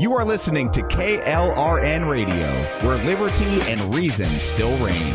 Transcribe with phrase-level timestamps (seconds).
[0.00, 2.48] You are listening to KLRN Radio,
[2.80, 5.14] where liberty and reason still reign.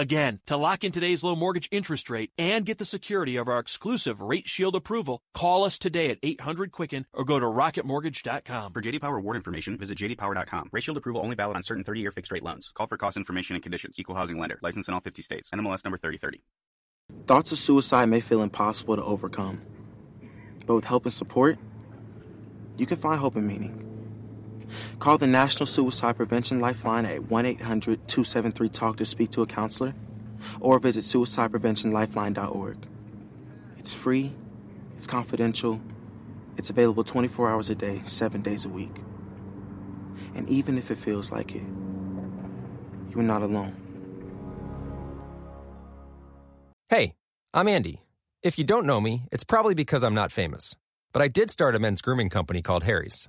[0.00, 3.58] Again, to lock in today's low mortgage interest rate and get the security of our
[3.58, 8.72] exclusive Rate Shield approval, call us today at 800 Quicken or go to rocketmortgage.com.
[8.72, 10.70] For JD Power award information, visit jdpower.com.
[10.72, 12.72] Rate Shield approval only valid on certain 30-year fixed rate loans.
[12.72, 13.98] Call for cost information and conditions.
[13.98, 14.58] Equal housing lender.
[14.62, 15.50] License in all 50 states.
[15.50, 16.40] NMLS number 3030.
[17.26, 19.60] Thoughts of suicide may feel impossible to overcome,
[20.64, 21.58] but with help and support,
[22.78, 23.89] you can find hope and meaning.
[24.98, 29.46] Call the National Suicide Prevention Lifeline at 1 800 273 TALK to speak to a
[29.46, 29.94] counselor
[30.60, 32.76] or visit suicidepreventionlifeline.org.
[33.78, 34.32] It's free,
[34.96, 35.80] it's confidential,
[36.56, 38.94] it's available 24 hours a day, 7 days a week.
[40.34, 41.64] And even if it feels like it,
[43.10, 43.74] you're not alone.
[46.88, 47.14] Hey,
[47.52, 48.02] I'm Andy.
[48.42, 50.76] If you don't know me, it's probably because I'm not famous.
[51.12, 53.28] But I did start a men's grooming company called Harry's.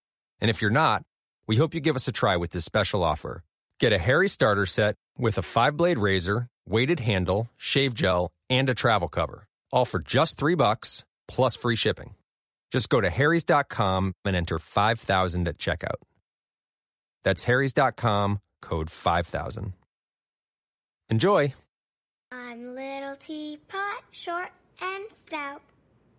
[0.41, 1.03] And if you're not,
[1.47, 3.43] we hope you give us a try with this special offer.
[3.79, 8.69] Get a Harry starter set with a five blade razor, weighted handle, shave gel, and
[8.69, 12.15] a travel cover, all for just three bucks plus free shipping.
[12.71, 16.01] Just go to harrys.com and enter 5000 at checkout.
[17.23, 19.73] That's harrys.com, code 5000.
[21.09, 21.53] Enjoy!
[22.31, 24.51] I'm little teapot, short
[24.81, 25.61] and stout.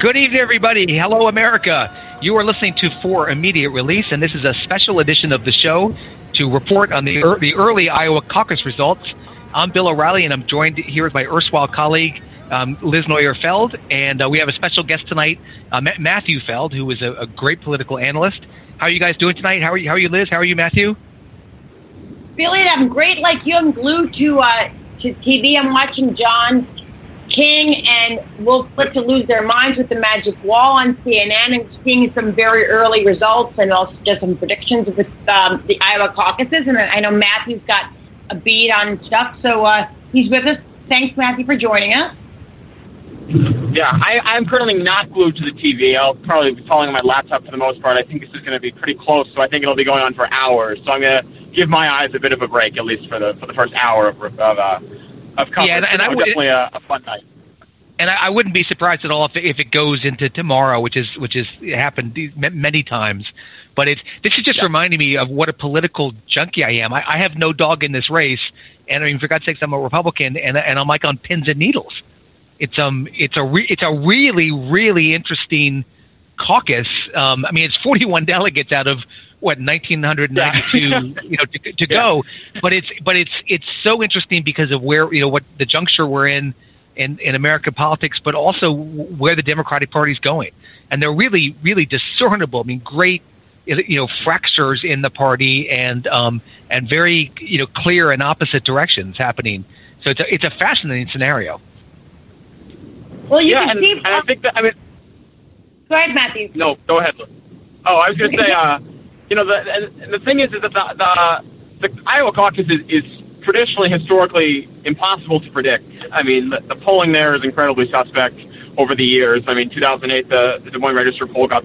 [0.00, 0.96] Good evening, everybody.
[0.96, 1.94] Hello, America.
[2.22, 5.52] You are listening to For Immediate Release, and this is a special edition of the
[5.52, 5.94] show
[6.32, 9.12] to report on the, er- the early Iowa caucus results.
[9.52, 13.76] I'm Bill O'Reilly, and I'm joined here with my erstwhile colleague, um, Liz Neuer Feld,
[13.90, 15.38] and uh, we have a special guest tonight,
[15.70, 18.46] uh, Matthew Feld, who is a, a great political analyst.
[18.78, 19.62] How are you guys doing tonight?
[19.62, 20.30] How are you, how are you Liz?
[20.30, 20.96] How are you, Matthew?
[22.36, 23.54] Billy, I'm great like you.
[23.54, 24.70] I'm glued to uh,
[25.00, 25.58] to TV.
[25.58, 26.66] I'm watching John
[27.30, 31.68] King and Will Flip to lose their minds with the magic wall on CNN and
[31.84, 36.66] seeing some very early results and also just some predictions with um, the Iowa caucuses.
[36.66, 37.90] And I know Matthew's got
[38.30, 40.58] a beat on stuff, so uh, he's with us.
[40.88, 42.14] Thanks, Matthew, for joining us.
[43.28, 45.96] Yeah, I, I'm currently not glued to the TV.
[45.96, 47.96] I'll probably be following my laptop for the most part.
[47.96, 50.02] I think this is going to be pretty close, so I think it'll be going
[50.02, 50.82] on for hours.
[50.84, 53.20] So I'm going to give my eyes a bit of a break, at least for
[53.20, 54.80] the for the first hour of of, uh,
[55.38, 55.48] of.
[55.56, 57.22] Yeah, and- and I would- definitely a, a fun night.
[57.98, 60.96] And I, I wouldn't be surprised at all if, if it goes into tomorrow, which
[60.96, 63.30] is which has happened m- many times.
[63.74, 66.94] But it's this is just reminding me of what a political junkie I am.
[66.94, 68.52] I, I have no dog in this race,
[68.88, 71.46] and I mean, for God's sakes, I'm a Republican, and and I'm like on pins
[71.46, 72.02] and needles.
[72.58, 75.84] It's um, it's a re- it's a really really interesting
[76.38, 76.88] caucus.
[77.14, 79.04] Um, I mean, it's 41 delegates out of
[79.40, 80.78] what 1992,
[81.28, 82.24] you know, to, to go.
[82.62, 86.06] But it's but it's it's so interesting because of where you know what the juncture
[86.06, 86.54] we're in
[86.96, 90.52] in in American politics, but also where the Democratic Party is going,
[90.90, 92.60] and they're really really discernible.
[92.60, 93.22] I mean, great
[93.66, 96.40] you know fractures in the party and um
[96.70, 99.64] and very you know clear and opposite directions happening.
[100.02, 101.60] So it's a, it's a fascinating scenario.
[103.28, 103.92] Well, you yeah, can and, see.
[103.92, 104.72] and I think that I mean,
[105.90, 106.50] Go ahead, Matthew.
[106.54, 107.16] no, go ahead.
[107.84, 108.78] Oh, I was going to say, uh,
[109.30, 111.44] you know, the the thing is, is that the
[111.80, 115.84] the, the Iowa caucus is, is traditionally, historically, impossible to predict.
[116.12, 118.38] I mean, the, the polling there is incredibly suspect
[118.76, 119.44] over the years.
[119.46, 121.62] I mean, 2008, the, the Des Moines Register poll got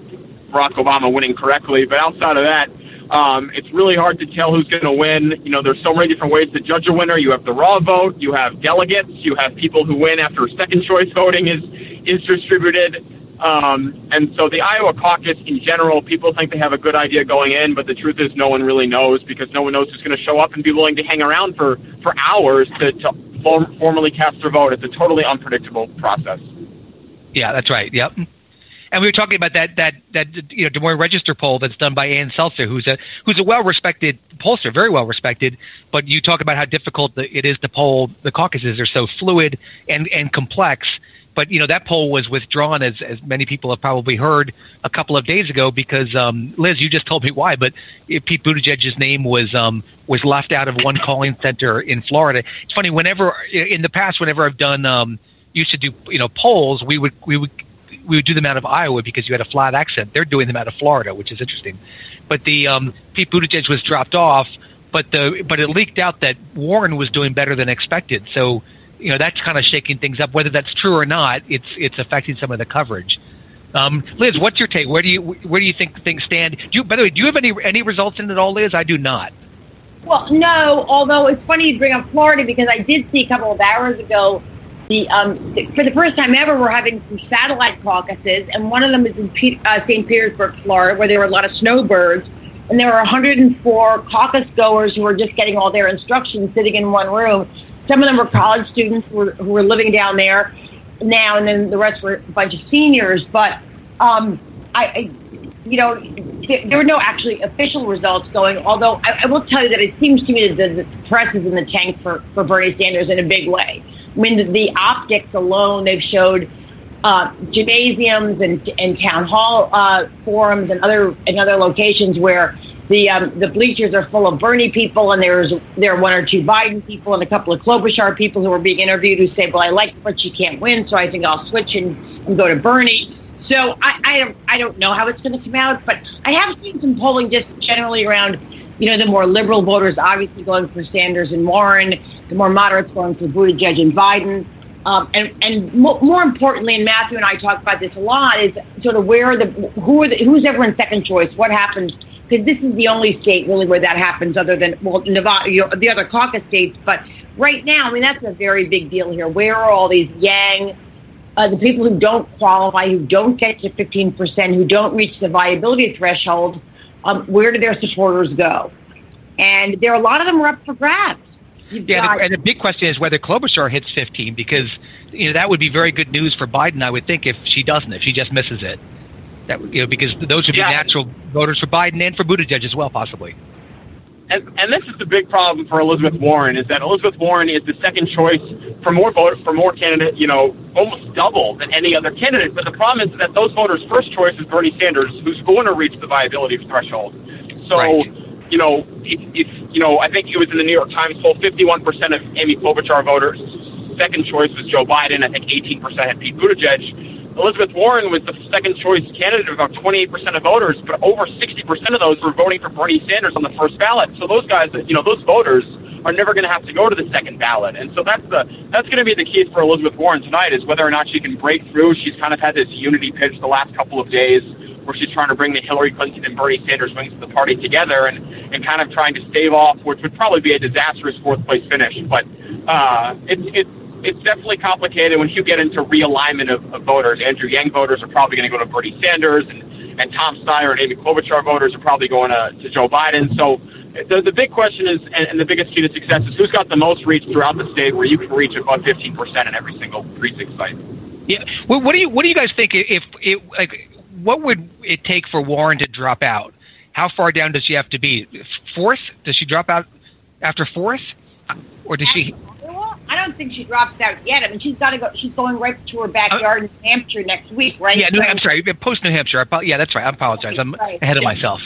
[0.52, 2.70] Barack Obama winning correctly, but outside of that,
[3.10, 5.42] um, it's really hard to tell who's going to win.
[5.44, 7.18] You know, there's so many different ways to judge a winner.
[7.18, 10.82] You have the raw vote, you have delegates, you have people who win after second
[10.82, 11.64] choice voting is
[12.06, 13.04] is distributed.
[13.40, 17.26] Um, and so the Iowa caucus in general, people think they have a good idea
[17.26, 20.02] going in, but the truth is no one really knows because no one knows who's
[20.02, 23.14] going to show up and be willing to hang around for, for hours to, to
[23.44, 24.74] form, formally cast their vote.
[24.74, 26.40] It's a totally unpredictable process.
[27.34, 27.94] Yeah, that's right.
[27.94, 28.14] Yep.
[28.92, 31.76] And we were talking about that that that you know Des Moines Register poll that's
[31.76, 35.58] done by Ann Selzer, who's a who's a well respected pollster, very well respected.
[35.92, 38.10] But you talk about how difficult the, it is to poll.
[38.22, 39.60] The caucuses are so fluid
[39.90, 41.00] and and complex.
[41.36, 44.90] But you know that poll was withdrawn, as as many people have probably heard a
[44.90, 47.58] couple of days ago, because um, Liz, you just told me why.
[47.58, 47.74] But
[48.08, 52.44] Pete Buttigieg's name was um, was left out of one calling center in Florida.
[52.64, 52.90] It's funny.
[52.90, 55.20] Whenever in the past, whenever I've done um,
[55.54, 57.52] used to do you know polls, we would we would
[58.06, 60.14] we would do them out of Iowa because you had a flat accent.
[60.14, 61.78] They're doing them out of Florida, which is interesting.
[62.28, 64.48] But the um, Pete Buttigieg was dropped off,
[64.92, 68.24] but the but it leaked out that Warren was doing better than expected.
[68.32, 68.64] So
[69.00, 70.34] you know that's kind of shaking things up.
[70.34, 73.20] Whether that's true or not, it's it's affecting some of the coverage.
[73.74, 74.88] Um, Liz, what's your take?
[74.88, 76.58] Where do you where do you think things stand?
[76.58, 78.74] Do you, by the way, do you have any any results in it all, Liz?
[78.74, 79.34] I do not.
[80.06, 80.86] Well, no.
[80.88, 84.00] Although it's funny you bring up Florida because I did see a couple of hours
[84.00, 84.42] ago
[84.88, 85.38] the um,
[85.74, 89.18] for the first time ever we're having some satellite caucuses, and one of them is
[89.18, 90.08] in uh, St.
[90.08, 92.28] Petersburg, Florida, where there were a lot of snowbirds,
[92.70, 96.92] and there were 104 caucus goers who were just getting all their instructions sitting in
[96.92, 97.50] one room.
[97.88, 100.54] Some of them were college students who were, who were living down there
[101.02, 103.24] now, and then the rest were a bunch of seniors.
[103.24, 103.60] But
[104.00, 104.40] um,
[104.74, 105.12] I, I,
[105.66, 106.00] you know,
[106.48, 108.58] there, there were no actually official results going.
[108.58, 111.34] Although I, I will tell you that it seems to me that the, the press
[111.36, 113.84] is in the tank for, for Bernie Sanders in a big way.
[114.16, 116.50] I mean, the, the optics alone, they've showed
[117.04, 123.10] uh, gymnasiums and, and town hall uh, forums and other and other locations where the
[123.10, 126.44] um, the bleachers are full of Bernie people, and there's there are one or two
[126.44, 129.64] Biden people and a couple of Klobuchar people who are being interviewed who say, "Well,
[129.64, 132.56] I like, but she can't win, so I think I'll switch and, and go to
[132.56, 136.00] Bernie." So I, I don't I don't know how it's going to come out, but
[136.26, 138.40] I have seen some polling just generally around,
[138.80, 141.96] you know, the more liberal voters obviously going for Sanders and Warren,
[142.30, 144.46] the more moderates going for Buttigieg and Biden.
[144.86, 148.40] Um, and and mo- more importantly, and Matthew and I talk about this a lot,
[148.40, 151.36] is sort of where are the who are the, who's everyone's second choice?
[151.36, 151.94] What happens?
[152.28, 155.62] Because this is the only state really where that happens, other than well, Nevada, you
[155.62, 156.78] know, the other caucus states.
[156.84, 157.04] But
[157.38, 159.28] right now, I mean, that's a very big deal here.
[159.28, 160.76] Where are all these Yang,
[161.38, 165.30] uh, the people who don't qualify, who don't get to 15%, who don't reach the
[165.30, 166.60] viability threshold?
[167.04, 168.72] Um, where do their supporters go?
[169.38, 171.20] And there are a lot of them are up for grabs.
[171.70, 174.72] You've Yeah, got- and the big question is whether Klobuchar hits 15 because
[175.12, 177.64] you know that would be very good news for Biden, I would think, if she
[177.64, 178.80] doesn't, if she just misses it.
[179.48, 180.70] That you know because those would be Yeah.
[180.70, 183.36] natural voters for Biden and for Buttigieg as well, possibly.
[184.30, 187.64] And, and this is the big problem for Elizabeth Warren is that Elizabeth Warren is
[187.64, 188.42] the second choice
[188.82, 192.56] for more vote for more candidate, you know, almost double than any other candidate.
[192.56, 195.74] But the problem is that those voters' first choice is Bernie Sanders, who's going to
[195.74, 197.14] reach the viability threshold.
[197.68, 198.04] So,
[198.50, 201.22] you know, if, if you know, I think it was in the New York Times
[201.22, 203.40] poll, 51% of Amy Klobuchar voters.
[203.98, 205.24] Second choice was Joe Biden.
[205.24, 207.25] I think 18% had Pete Buttigieg.
[207.38, 211.94] Elizabeth Warren was the second choice candidate of about 28% of voters, but over 60%
[211.94, 214.16] of those were voting for Bernie Sanders on the first ballot.
[214.18, 215.66] So those guys, you know, those voters
[216.06, 217.76] are never going to have to go to the second ballot.
[217.76, 220.64] And so that's the that's going to be the key for Elizabeth Warren tonight is
[220.64, 221.96] whether or not she can break through.
[221.96, 224.44] She's kind of had this unity pitch the last couple of days
[224.86, 227.56] where she's trying to bring the Hillary Clinton and Bernie Sanders wings of the party
[227.56, 228.20] together and,
[228.54, 231.68] and kind of trying to stave off, which would probably be a disastrous fourth place
[231.68, 232.00] finish.
[232.02, 232.26] But
[232.68, 233.70] uh, it's it's
[234.06, 237.20] it's definitely complicated when you get into realignment of, of voters.
[237.22, 240.72] Andrew Yang voters are probably going to go to Bernie Sanders, and, and Tom Steyer
[240.72, 243.36] and Amy Klobuchar voters are probably going to, to Joe Biden.
[243.36, 243.60] So
[244.04, 246.70] the, the big question is, and, and the biggest key to success is who's got
[246.70, 250.04] the most reach throughout the state where you can reach above 15% in every single
[250.20, 250.78] precinct site.
[251.28, 251.44] Yeah.
[251.68, 253.90] Well, what do you what do you guys think if it like
[254.22, 256.54] what would it take for Warren to drop out?
[256.92, 258.28] How far down does she have to be?
[258.76, 259.00] Fourth?
[259.24, 259.88] Does she drop out
[260.44, 261.02] after fourth,
[261.84, 262.36] or does she?
[263.08, 264.44] I don't think she drops out yet.
[264.44, 265.12] I mean, she's got to go.
[265.14, 267.98] She's going right to her backyard in New Hampshire next week, right?
[267.98, 268.74] Yeah, New So- Hampshire.
[268.74, 269.46] Post New Hampshire.
[269.52, 270.06] I Yeah, that's right.
[270.06, 270.58] I apologize.
[270.58, 271.02] I'm Right.
[271.02, 271.62] ahead of myself.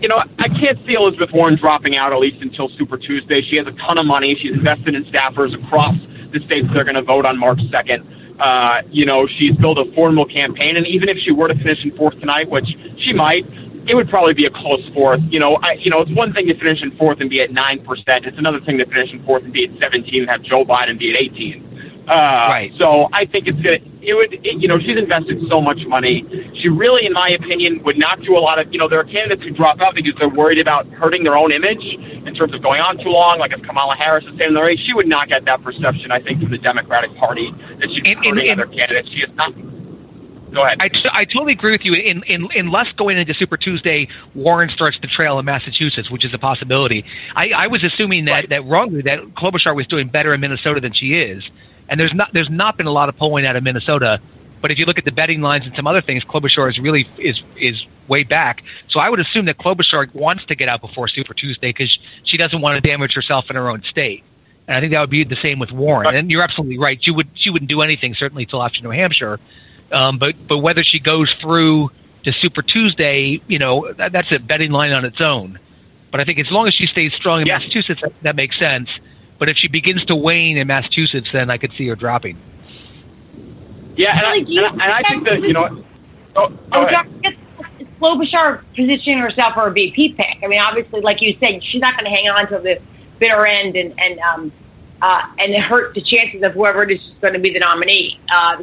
[0.00, 3.42] you know, I can't see Elizabeth Warren dropping out at least until Super Tuesday.
[3.42, 4.36] She has a ton of money.
[4.36, 5.96] She's invested in staffers across
[6.30, 8.04] the states that are going to vote on March 2nd.
[8.38, 11.84] Uh, you know, she's built a formidable campaign, and even if she were to finish
[11.84, 13.44] in fourth tonight, which she might,
[13.88, 15.20] it would probably be a close fourth.
[15.30, 17.50] You know, I, you know, it's one thing to finish in fourth and be at
[17.50, 18.26] nine percent.
[18.26, 20.98] It's another thing to finish in fourth and be at seventeen and have Joe Biden
[20.98, 21.64] be at eighteen.
[22.08, 22.72] Uh, right.
[22.76, 23.80] So I think it's gonna.
[24.00, 24.32] It would.
[24.34, 26.24] It, you know, she's invested so much money.
[26.54, 28.72] She really, in my opinion, would not do a lot of.
[28.72, 31.52] You know, there are candidates who drop out because they're worried about hurting their own
[31.52, 33.38] image in terms of going on too long.
[33.38, 36.10] Like if Kamala Harris is staying in the race, she would not get that perception.
[36.10, 39.10] I think from the Democratic Party that she's hurting other candidates.
[39.10, 39.52] She is not.
[40.52, 40.78] Go ahead.
[40.80, 41.94] I, t- I totally agree with you.
[41.94, 46.32] In, in, unless going into Super Tuesday, Warren starts the trail in Massachusetts, which is
[46.32, 47.04] a possibility.
[47.36, 50.92] I, I was assuming that, that wrongly that Klobuchar was doing better in Minnesota than
[50.92, 51.50] she is,
[51.88, 54.20] and there's not there's not been a lot of polling out of Minnesota.
[54.60, 57.06] But if you look at the betting lines and some other things, Klobuchar is really
[57.18, 58.64] is is way back.
[58.88, 62.36] So I would assume that Klobuchar wants to get out before Super Tuesday because she
[62.36, 64.24] doesn't want to damage herself in her own state.
[64.66, 66.14] And I think that would be the same with Warren.
[66.14, 67.02] And you're absolutely right.
[67.02, 69.38] She would she wouldn't do anything certainly till after New Hampshire.
[69.92, 71.90] Um, but but whether she goes through
[72.24, 75.58] to Super Tuesday, you know, that, that's a betting line on its own.
[76.10, 78.90] But I think as long as she stays strong in Massachusetts, that, that makes sense.
[79.38, 82.36] But if she begins to wane in Massachusetts, then I could see her dropping.
[83.96, 85.84] Yeah, and I, and I, and I think that you know.
[86.36, 87.06] Oh, go Oh, ahead.
[87.24, 87.34] Is
[88.00, 90.38] Klobuchar positioning herself for a VP pick?
[90.42, 92.80] I mean, obviously, like you said, she's not going to hang on to the
[93.18, 94.52] bitter end and and um,
[95.02, 98.18] uh, and it hurt the chances of whoever it is going to be the nominee.
[98.30, 98.62] Uh,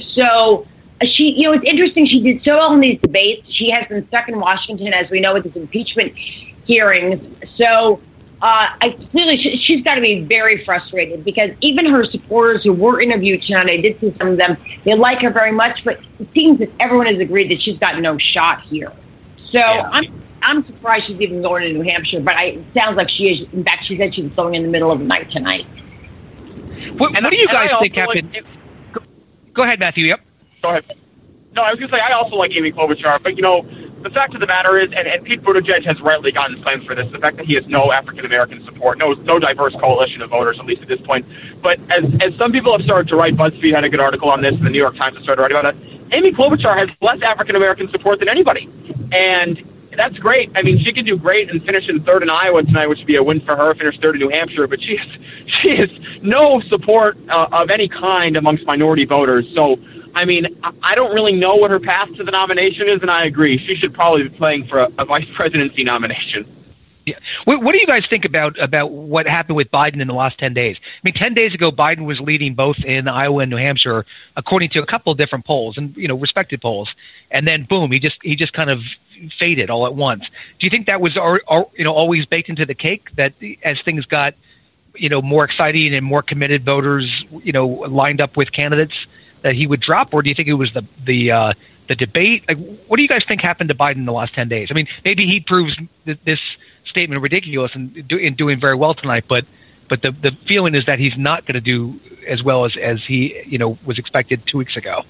[0.00, 0.66] so
[1.02, 2.06] she, you know, it's interesting.
[2.06, 3.48] She did so well in these debates.
[3.50, 7.22] She has been stuck in Washington, as we know, with this impeachment hearings.
[7.56, 8.00] So
[8.42, 12.72] uh, I clearly she, she's got to be very frustrated because even her supporters who
[12.72, 14.56] were interviewed tonight, I did see some of them.
[14.84, 17.98] They like her very much, but it seems that everyone has agreed that she's got
[18.00, 18.92] no shot here.
[19.50, 23.08] So I'm I'm surprised she's even going to New Hampshire, but I, it sounds like
[23.08, 23.52] she is.
[23.52, 25.66] In fact, she said she's going in the middle of the night tonight.
[26.96, 28.44] What, what do you guys think also like-
[28.92, 29.00] Go,
[29.52, 30.06] go ahead, Matthew.
[30.06, 30.20] Yep.
[30.62, 30.84] Go ahead.
[31.52, 33.62] No, I was going to say I also like Amy Klobuchar, but you know,
[34.02, 36.94] the fact of the matter is, and, and Pete Buttigieg has rightly gotten claims for
[36.94, 40.30] this, the fact that he has no African American support, no no diverse coalition of
[40.30, 41.26] voters, at least at this point.
[41.60, 44.42] But as as some people have started to write, BuzzFeed had a good article on
[44.42, 45.82] this, and the New York Times has started writing about it.
[46.12, 48.68] Amy Klobuchar has less African American support than anybody,
[49.10, 49.60] and
[49.96, 50.50] that's great.
[50.54, 53.06] I mean, she could do great and finish in third in Iowa tonight, which would
[53.06, 53.74] be a win for her.
[53.74, 55.08] Finish third in New Hampshire, but she has
[55.46, 55.90] she has
[56.22, 59.52] no support uh, of any kind amongst minority voters.
[59.54, 59.78] So.
[60.14, 60.46] I mean,
[60.82, 63.58] I- don't really know what her path to the nomination is, and I agree.
[63.58, 66.46] She should probably be playing for a, a vice presidency nomination.
[67.06, 67.20] Yeah.
[67.44, 70.52] What, do you guys think about about what happened with Biden in the last ten
[70.52, 70.76] days?
[70.82, 74.04] I mean, ten days ago, Biden was leading both in Iowa and New Hampshire,
[74.36, 76.96] according to a couple of different polls and you know respected polls,
[77.30, 78.82] and then boom, he just he just kind of
[79.30, 80.28] faded all at once.
[80.58, 83.34] Do you think that was ar- ar- you know always baked into the cake that
[83.62, 84.34] as things got
[84.96, 89.06] you know more exciting and more committed voters you know lined up with candidates
[89.42, 91.52] that he would drop, or do you think it was the the uh,
[91.86, 92.42] the debate?
[92.48, 92.58] Like,
[92.88, 94.72] what do you guys think happened to Biden in the last ten days?
[94.72, 96.40] I mean, maybe he proves th- this
[96.86, 99.44] statement ridiculous and do, in doing very well tonight, but
[99.88, 103.04] but the the feeling is that he's not going to do as well as as
[103.04, 105.04] he you know was expected two weeks ago.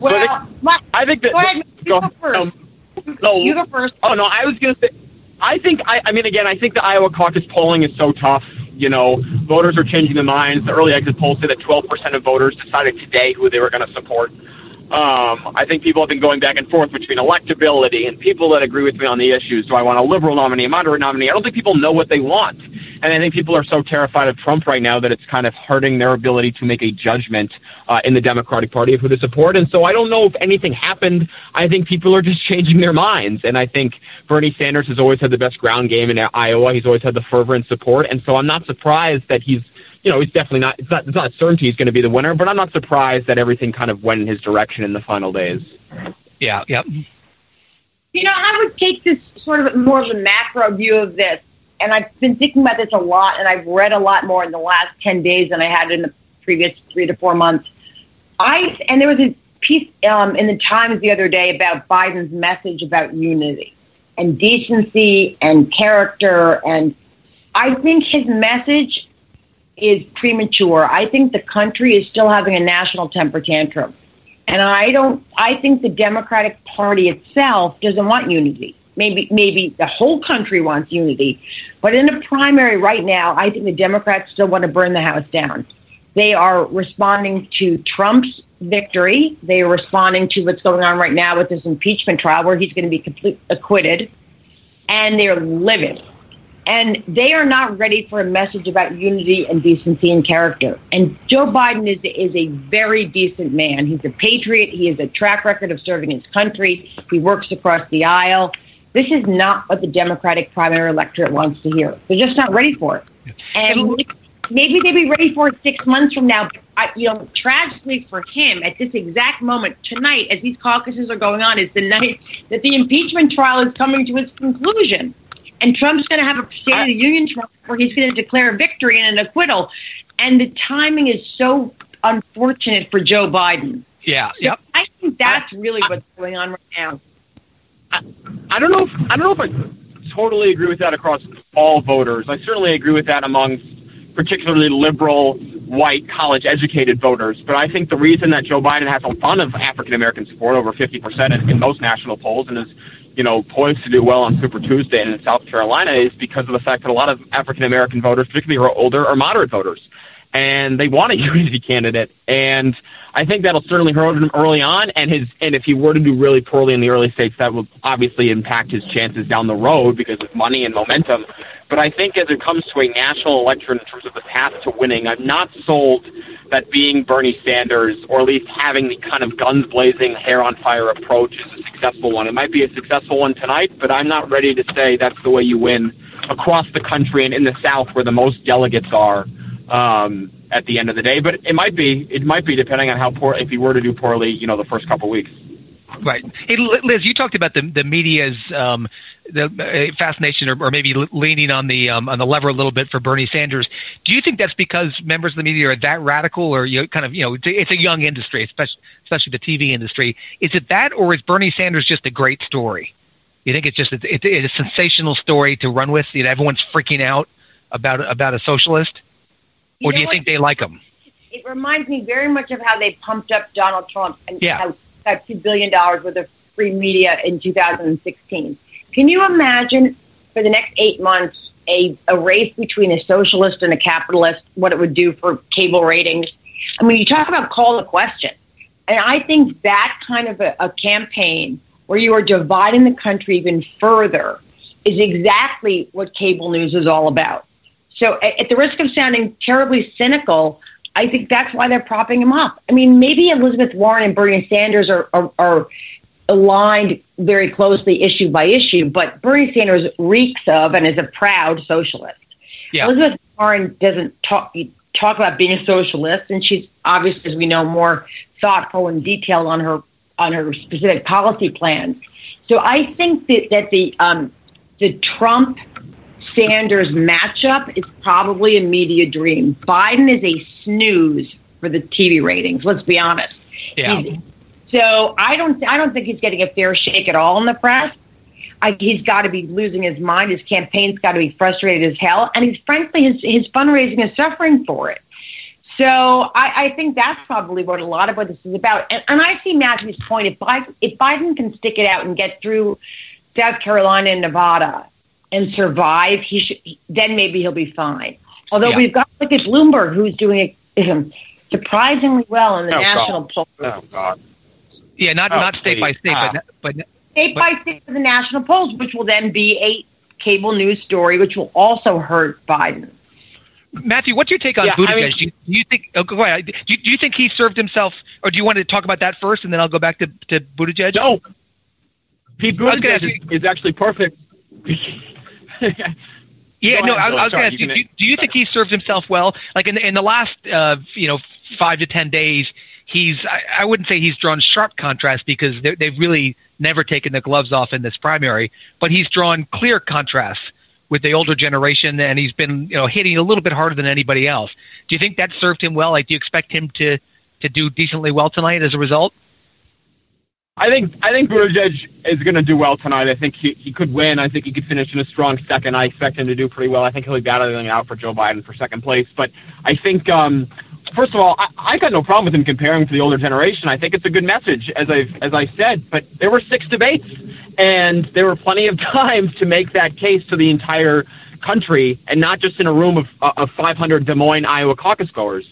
[0.00, 0.48] Well,
[0.92, 1.32] I think that.
[1.32, 2.52] Go ahead, go, um, no,
[3.22, 3.94] no, You go first.
[4.02, 4.90] Oh no, I was going to say.
[5.40, 5.80] I think.
[5.86, 8.44] I, I mean, again, I think the Iowa caucus polling is so tough.
[8.74, 10.66] You know, voters are changing their minds.
[10.66, 13.86] The early exit polls say that 12% of voters decided today who they were going
[13.86, 14.32] to support.
[14.92, 18.62] Um, I think people have been going back and forth between electability and people that
[18.62, 19.64] agree with me on the issues.
[19.64, 21.30] Do I want a liberal nominee, a moderate nominee?
[21.30, 22.60] I don't think people know what they want.
[22.60, 25.54] And I think people are so terrified of Trump right now that it's kind of
[25.54, 27.58] hurting their ability to make a judgment
[27.88, 29.56] uh, in the Democratic Party of who to support.
[29.56, 31.26] And so I don't know if anything happened.
[31.54, 33.46] I think people are just changing their minds.
[33.46, 36.74] And I think Bernie Sanders has always had the best ground game in Iowa.
[36.74, 38.08] He's always had the fervor and support.
[38.10, 39.62] And so I'm not surprised that he's
[40.02, 40.78] you know, he's definitely not.
[40.78, 41.06] It's not.
[41.06, 43.72] It's not certainty he's going to be the winner, but I'm not surprised that everything
[43.72, 45.74] kind of went in his direction in the final days.
[46.40, 46.64] Yeah.
[46.66, 46.86] Yep.
[48.12, 51.40] You know, I would take this sort of more of a macro view of this,
[51.80, 54.50] and I've been thinking about this a lot, and I've read a lot more in
[54.50, 57.70] the last ten days than I had in the previous three to four months.
[58.40, 62.32] I and there was a piece um, in the Times the other day about Biden's
[62.32, 63.72] message about unity
[64.18, 66.96] and decency and character, and
[67.54, 69.08] I think his message
[69.76, 70.84] is premature.
[70.84, 73.94] I think the country is still having a national temper tantrum.
[74.46, 78.76] And I don't I think the Democratic Party itself doesn't want unity.
[78.96, 81.40] Maybe maybe the whole country wants unity.
[81.80, 85.00] But in a primary right now, I think the Democrats still want to burn the
[85.00, 85.66] house down.
[86.14, 89.38] They are responding to Trump's victory.
[89.42, 92.72] They are responding to what's going on right now with this impeachment trial where he's
[92.72, 94.10] going to be complete, acquitted.
[94.88, 96.02] And they're livid
[96.66, 100.78] and they are not ready for a message about unity and decency and character.
[100.92, 103.86] And Joe Biden is is a very decent man.
[103.86, 104.70] He's a patriot.
[104.70, 106.90] He has a track record of serving his country.
[107.10, 108.52] He works across the aisle.
[108.92, 111.98] This is not what the Democratic primary electorate wants to hear.
[112.08, 113.04] They're just not ready for it.
[113.54, 114.04] And
[114.50, 116.44] maybe they'll be ready for it six months from now.
[116.44, 121.10] But I, you know, tragically for him, at this exact moment tonight, as these caucuses
[121.10, 122.20] are going on, is the night
[122.50, 125.14] that the impeachment trial is coming to its conclusion
[125.62, 128.14] and Trump's going to have a State of the Union trial where he's going to
[128.14, 129.70] declare a victory and an acquittal.
[130.18, 133.84] And the timing is so unfortunate for Joe Biden.
[134.02, 134.32] Yeah.
[134.40, 134.60] Yep.
[134.74, 137.00] I think that's really what's going on right now.
[138.50, 138.86] I don't know.
[138.86, 141.22] If, I don't know if I totally agree with that across
[141.54, 142.28] all voters.
[142.28, 143.64] I certainly agree with that amongst
[144.14, 147.40] particularly liberal, white, college-educated voters.
[147.40, 150.56] But I think the reason that Joe Biden has a ton of African American support,
[150.56, 152.74] over 50% in, in most national polls, and is
[153.16, 156.46] you know, poised to do well on Super Tuesday and in South Carolina is because
[156.46, 159.16] of the fact that a lot of African American voters, particularly who are older, are
[159.16, 159.88] moderate voters.
[160.32, 162.10] And they want a unity candidate.
[162.26, 162.76] And
[163.14, 164.90] I think that'll certainly hurt him early on.
[164.90, 167.52] And his and if he were to do really poorly in the early states, that
[167.52, 171.26] will obviously impact his chances down the road because of money and momentum.
[171.68, 174.60] But I think as it comes to a national election in terms of the path
[174.62, 176.06] to winning, I'm not sold
[176.50, 180.54] that being Bernie Sanders, or at least having the kind of guns blazing, hair on
[180.54, 182.26] fire approach is a successful one.
[182.26, 185.30] It might be a successful one tonight, but I'm not ready to say that's the
[185.30, 185.94] way you win
[186.28, 189.26] across the country and in the South where the most delegates are
[189.70, 191.20] um, at the end of the day.
[191.20, 193.80] But it might be, it might be depending on how poor, if he were to
[193.80, 195.30] do poorly, you know, the first couple weeks.
[196.00, 196.24] Right.
[196.48, 198.88] Hey, Liz, you talked about the the media's um,
[199.30, 202.72] the uh, fascination, or, or maybe leaning on the um, on the lever a little
[202.72, 203.68] bit for Bernie Sanders.
[204.04, 207.04] Do you think that's because members of the media are that radical, or you kind
[207.04, 210.16] of you know, it's a, a young industry, especially especially the TV industry?
[210.40, 212.94] Is it that, or is Bernie Sanders just a great story?
[213.44, 216.06] You think it's just it's, it's a sensational story to run with?
[216.14, 217.28] You know, everyone's freaking out
[217.70, 219.02] about about a socialist,
[219.82, 220.80] You or do you think they like him?
[221.30, 224.58] It reminds me very much of how they pumped up Donald Trump and Yeah.
[224.58, 228.56] how got two billion dollars worth of free media in 2016.
[228.92, 229.96] Can you imagine
[230.32, 234.72] for the next eight months a, a race between a socialist and a capitalist, what
[234.72, 236.26] it would do for cable ratings?
[236.80, 238.30] I mean, you talk about call the question.
[238.88, 243.36] And I think that kind of a, a campaign where you are dividing the country
[243.38, 244.40] even further
[244.84, 247.46] is exactly what cable news is all about.
[248.02, 250.60] So at, the risk of sounding terribly cynical,
[250.96, 252.60] I think that's why they're propping him up.
[252.68, 255.68] I mean, maybe Elizabeth Warren and Bernie Sanders are, are, are
[256.28, 261.62] aligned very closely issue by issue, but Bernie Sanders reeks of and is a proud
[261.62, 262.18] socialist.
[262.72, 262.86] Yeah.
[262.86, 264.56] Elizabeth Warren doesn't talk
[264.94, 268.06] talk about being a socialist, and she's obviously, as we know, more
[268.40, 269.80] thoughtful and detailed on her
[270.18, 272.02] on her specific policy plans.
[272.48, 274.32] So I think that, that the um,
[274.78, 275.58] the Trump
[276.34, 279.54] Sanders matchup is probably a media dream.
[279.66, 282.64] Biden is a snooze for the TV ratings.
[282.64, 283.34] Let's be honest.
[283.76, 283.96] Yeah.
[283.96, 284.18] He's-
[284.70, 287.54] so I don't I don't think he's getting a fair shake at all in the
[287.54, 287.94] press.
[288.62, 290.30] I, he's got to be losing his mind.
[290.30, 294.16] His campaign's got to be frustrated as hell, and he's frankly his his fundraising is
[294.16, 295.02] suffering for it.
[295.76, 295.86] So
[296.34, 298.86] I, I think that's probably what a lot of what this is about.
[298.90, 300.26] And, and I see Matthew's point.
[300.26, 302.78] If Biden, if Biden can stick it out and get through
[303.36, 304.86] South Carolina and Nevada
[305.32, 306.58] and survive, he should.
[306.88, 308.16] Then maybe he'll be fine.
[308.50, 308.76] Although Yeah.
[308.76, 310.54] we've got look at Bloomberg, who's doing
[310.88, 311.12] um,
[311.50, 313.30] surprisingly well in the Oh, national God.
[313.34, 313.48] poll.
[313.60, 314.20] Oh God.
[314.96, 316.30] Yeah, not Oh, not state by state, Ah.
[316.60, 319.84] but but state by state of the national polls, which will then be a
[320.22, 322.88] cable news story, which will also hurt Biden.
[323.72, 324.96] Matthew, what's your take on Yeah, I Buttigieg?
[324.96, 325.90] mean- do, you, do you think?
[325.94, 326.44] Oh, go ahead.
[326.46, 329.00] Do you, do you think he served himself, or do you want to talk about
[329.00, 330.94] that first, and then I'll go back to to Buttigieg?
[330.94, 331.20] No.
[332.38, 334.18] Pete I was gonna ask Buttigieg is, is actually perfect.
[336.60, 338.44] Yeah, no, I, I was going to ask you you, do, do you think he
[338.44, 339.34] served himself well?
[339.56, 341.18] Like in the, in the last, uh, you know,
[341.58, 342.52] five to ten days,
[342.84, 347.20] he's, I, I wouldn't say he's drawn sharp contrast because they've really never taken the
[347.20, 350.52] gloves off in this primary, but he's drawn clear contrasts
[350.88, 353.86] with the older generation and he's been, you know, hitting a little bit harder than
[353.86, 354.54] anybody else.
[354.86, 355.90] Do you think that served him well?
[355.90, 356.98] Like, do you expect him to,
[357.40, 359.12] to do decently well tonight as a result?
[360.58, 363.08] I think I think Buttigieg is going to do well tonight.
[363.08, 364.18] I think he, he could win.
[364.18, 365.74] I think he could finish in a strong second.
[365.74, 366.84] I expect him to do pretty well.
[366.84, 369.08] I think he'll be battling out for Joe Biden for second place.
[369.16, 369.30] But
[369.64, 370.46] I think, um,
[370.94, 373.70] first of all, I, I got no problem with him comparing to the older generation.
[373.70, 375.88] I think it's a good message, as I as I said.
[375.90, 377.08] But there were six debates,
[377.56, 381.06] and there were plenty of times to make that case to the entire
[381.40, 385.48] country, and not just in a room of of 500 Des Moines, Iowa caucus goers.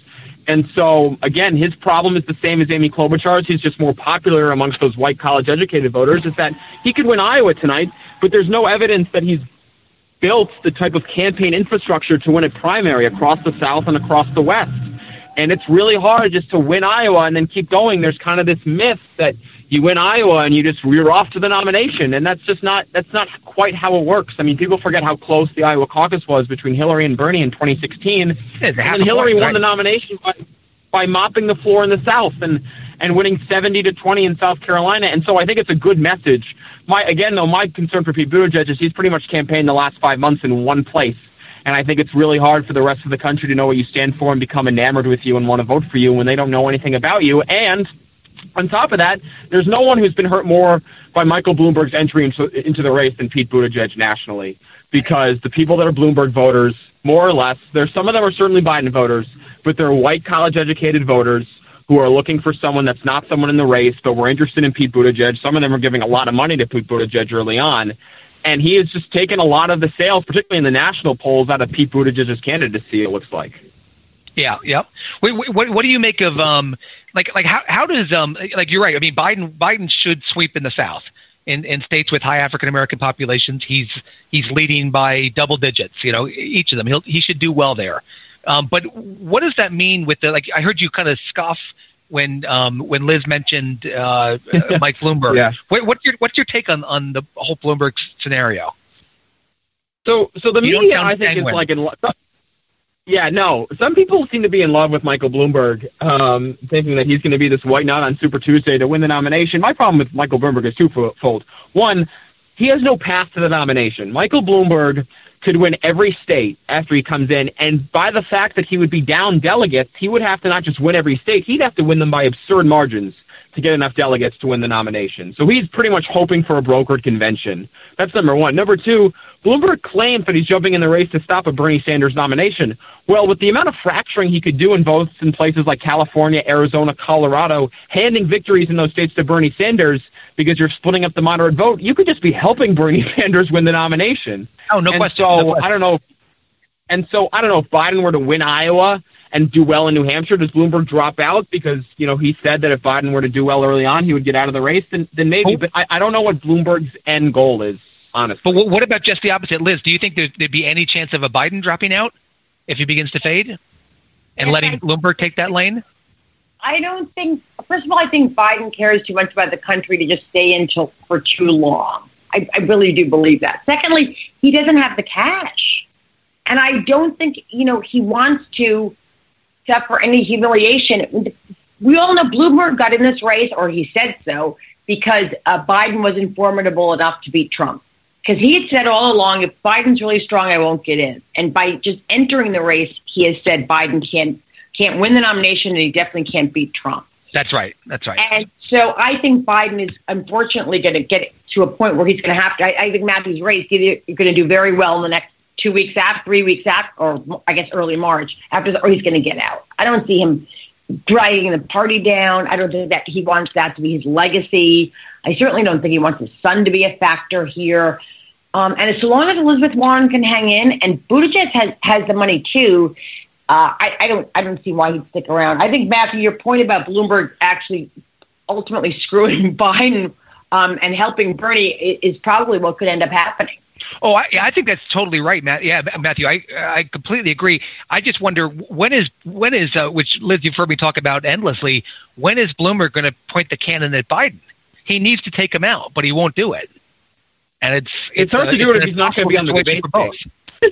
[0.51, 3.47] And so, again, his problem is the same as Amy Klobuchar's.
[3.47, 6.27] He's just more popular amongst those white college-educated voters.
[6.27, 7.89] Is that he could win Iowa tonight,
[8.21, 9.39] but there's no evidence that he's
[10.19, 14.29] built the type of campaign infrastructure to win a primary across the South and across
[14.35, 14.73] the West.
[15.37, 18.01] And it's really hard just to win Iowa and then keep going.
[18.01, 19.37] There's kind of this myth that
[19.70, 22.87] you win Iowa and you just you're off to the nomination, and that's just not
[22.90, 24.35] that's not quite how it works.
[24.38, 27.52] I mean, people forget how close the Iowa caucus was between Hillary and Bernie in
[27.52, 30.35] 2016, and half then a Hillary point, won the nomination by,
[30.90, 32.64] by mopping the floor in the South and
[32.98, 35.06] and winning 70 to 20 in South Carolina.
[35.06, 36.56] And so I think it's a good message.
[36.88, 39.98] My again though, my concern for Pete Buttigieg is he's pretty much campaigned the last
[39.98, 41.16] five months in one place.
[41.64, 43.76] And I think it's really hard for the rest of the country to know what
[43.76, 46.26] you stand for and become enamored with you and want to vote for you when
[46.26, 47.42] they don't know anything about you.
[47.42, 47.88] And
[48.57, 52.24] on top of that, there's no one who's been hurt more by Michael Bloomberg's entry
[52.24, 54.59] into, into the race than Pete Buttigieg nationally,
[54.90, 58.33] because the people that are Bloomberg voters, more or less, there's some of them are
[58.33, 59.29] certainly Biden voters,
[59.64, 63.66] but they're white college-educated voters who are looking for someone that's not someone in the
[63.66, 65.38] race, but we're interested in Pete Buttigieg.
[65.38, 67.94] Some of them are giving a lot of money to Pete Buttigieg early on.
[68.44, 71.50] And he has just taken a lot of the sails, particularly in the national polls,
[71.50, 73.61] out of Pete Buttigieg's candidacy, it looks like.
[74.40, 74.88] Yeah, yep.
[75.22, 76.76] Wait, wait, what, what do you make of um
[77.14, 78.96] like like how how does um like you're right.
[78.96, 81.05] I mean Biden Biden should sweep in the South.
[81.46, 83.90] In, in states with high African American populations, he's
[84.31, 86.05] he's leading by double digits.
[86.05, 86.87] You know, each of them.
[86.87, 88.03] He'll he should do well there.
[88.46, 90.48] Um, but what does that mean with the like?
[90.55, 91.59] I heard you kind of scoff
[92.09, 95.37] when um, when Liz mentioned uh, uh, Mike Bloomberg.
[95.37, 95.53] Yeah.
[95.68, 98.74] What, what's your what's your take on on the whole Bloomberg scenario?
[100.07, 101.48] So, so the You media, I think, sanguine.
[101.48, 101.88] is like in.
[103.11, 103.66] Yeah, no.
[103.77, 107.33] Some people seem to be in love with Michael Bloomberg, um, thinking that he's going
[107.33, 109.61] to be this white knight on Super Tuesday to win the nomination.
[109.61, 111.44] My problem with Michael Bloomberg is twofold.
[111.73, 112.09] One,
[112.55, 114.12] he has no path to the nomination.
[114.12, 115.09] Michael Bloomberg
[115.40, 118.90] could win every state after he comes in, and by the fact that he would
[118.90, 121.83] be down delegates, he would have to not just win every state, he'd have to
[121.83, 123.16] win them by absurd margins
[123.55, 125.33] to get enough delegates to win the nomination.
[125.33, 127.68] So he's pretty much hoping for a brokered convention.
[127.96, 128.55] That's number one.
[128.55, 129.12] Number two,
[129.44, 132.76] Bloomberg claims that he's jumping in the race to stop a Bernie Sanders nomination.
[133.07, 136.42] Well, with the amount of fracturing he could do in votes in places like California,
[136.46, 141.22] Arizona, Colorado, handing victories in those states to Bernie Sanders because you're splitting up the
[141.22, 144.46] moderate vote, you could just be helping Bernie Sanders win the nomination.
[144.70, 145.24] Oh, no and question.
[145.24, 145.64] So No question.
[145.64, 145.94] I don't know.
[145.94, 146.03] If,
[146.90, 149.94] and so I don't know if Biden were to win Iowa and do well in
[149.94, 153.22] New Hampshire, does Bloomberg drop out because you know he said that if Biden were
[153.22, 154.87] to do well early on, he would get out of the race?
[154.90, 155.57] Then then maybe.
[155.57, 157.79] But I, I don't know what Bloomberg's end goal is.
[158.12, 159.83] Honestly, But wh- what about just the opposite, Liz?
[159.83, 162.12] Do you think there'd, there'd be any chance of a Biden dropping out
[162.66, 163.59] if he begins to fade
[164.37, 165.85] and letting Bloomberg take that lane?
[166.62, 167.42] I don't think.
[167.66, 170.55] First of all, I think Biden cares too much about the country to just stay
[170.55, 172.09] in till for too long.
[172.33, 173.62] I, I really do believe that.
[173.64, 175.87] Secondly, he doesn't have the cash,
[176.46, 178.94] and I don't think you know he wants to
[179.66, 181.33] suffer any humiliation.
[181.81, 186.03] We all know Bloomberg got in this race, or he said so, because uh, Biden
[186.03, 187.83] wasn't formidable enough to beat Trump.
[188.20, 191.22] Because he had said all along, if Biden's really strong, I won't get in.
[191.35, 195.70] And by just entering the race, he has said Biden can't can't win the nomination,
[195.70, 197.06] and he definitely can't beat Trump.
[197.33, 197.76] That's right.
[197.87, 198.18] That's right.
[198.18, 202.20] And so I think Biden is unfortunately going to get to a point where he's
[202.20, 202.64] going to have to.
[202.64, 203.66] I, I think Matthew's race.
[203.70, 206.66] Either you're going to do very well in the next two weeks after, three weeks
[206.66, 209.64] after, or I guess early March after, the, or he's going to get out.
[209.78, 210.46] I don't see him
[211.06, 212.46] dragging the party down.
[212.48, 214.92] I don't think that he wants that to be his legacy.
[215.24, 218.00] I certainly don't think he wants his son to be a factor here.
[218.54, 222.14] Um, and as long as Elizabeth Warren can hang in, and Buttigieg has has the
[222.14, 222.96] money too,
[223.48, 225.62] uh, I, I don't I don't see why he'd stick around.
[225.62, 227.90] I think Matthew, your point about Bloomberg actually
[228.48, 230.12] ultimately screwing Biden
[230.52, 233.56] um, and helping Bernie is probably what could end up happening.
[234.02, 235.64] Oh, I, I think that's totally right, Matt.
[235.64, 237.62] Yeah, Matthew, I I completely agree.
[237.88, 241.24] I just wonder when is when is uh, which Liz, you've heard me talk about
[241.24, 241.85] endlessly.
[242.16, 244.38] When is Bloomberg going to point the cannon at Biden?
[244.90, 246.68] He needs to take him out, but he won't do it.
[247.62, 249.53] And it's It's hard uh, to do it if he's not gonna be on the
[249.53, 250.16] debate both.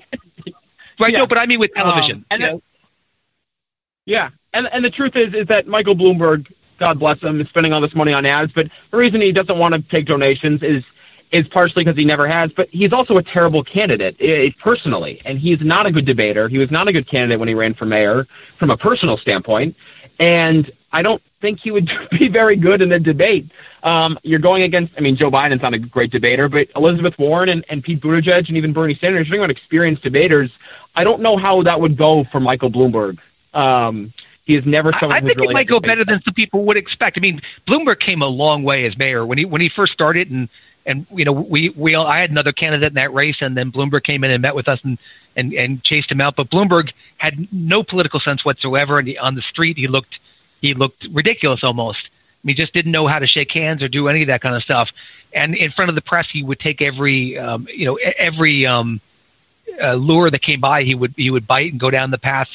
[0.98, 1.12] right?
[1.12, 1.18] Yeah.
[1.18, 2.16] No, but I mean with television.
[2.18, 2.62] Um, and that-
[4.06, 7.72] Yeah, and and the truth is is that Michael Bloomberg, God bless him, is spending
[7.72, 8.52] all this money on ads.
[8.52, 10.84] But the reason he doesn't want to take donations is
[11.30, 15.38] is partially because he never has, but he's also a terrible candidate eh, personally, and
[15.38, 16.48] he's not a good debater.
[16.48, 18.24] He was not a good candidate when he ran for mayor
[18.56, 19.76] from a personal standpoint,
[20.18, 23.46] and I don't think he would be very good in a debate.
[23.82, 27.48] Um, you're going against, I mean, Joe Biden's not a great debater, but Elizabeth Warren
[27.48, 30.50] and, and Pete Buttigieg and even Bernie Sanders, you're talking about experienced debaters.
[30.96, 33.18] I don't know how that would go for Michael Bloomberg.
[33.54, 34.12] Um,
[34.44, 36.34] he has never I, someone I who's think really it might go better than some
[36.34, 37.18] people would expect.
[37.18, 40.30] I mean, Bloomberg came a long way as mayor when he when he first started,
[40.30, 40.48] and
[40.86, 43.70] and you know we we all, I had another candidate in that race, and then
[43.70, 44.98] Bloomberg came in and met with us and
[45.36, 46.34] and and chased him out.
[46.34, 50.18] But Bloomberg had no political sense whatsoever, and he, on the street he looked
[50.60, 52.06] he looked ridiculous almost.
[52.06, 52.10] I
[52.46, 54.54] mean, he just didn't know how to shake hands or do any of that kind
[54.54, 54.92] of stuff.
[55.32, 59.00] And in front of the press, he would take every um, you know every um,
[59.82, 62.48] uh, lure that came by, he would he would bite and go down the path.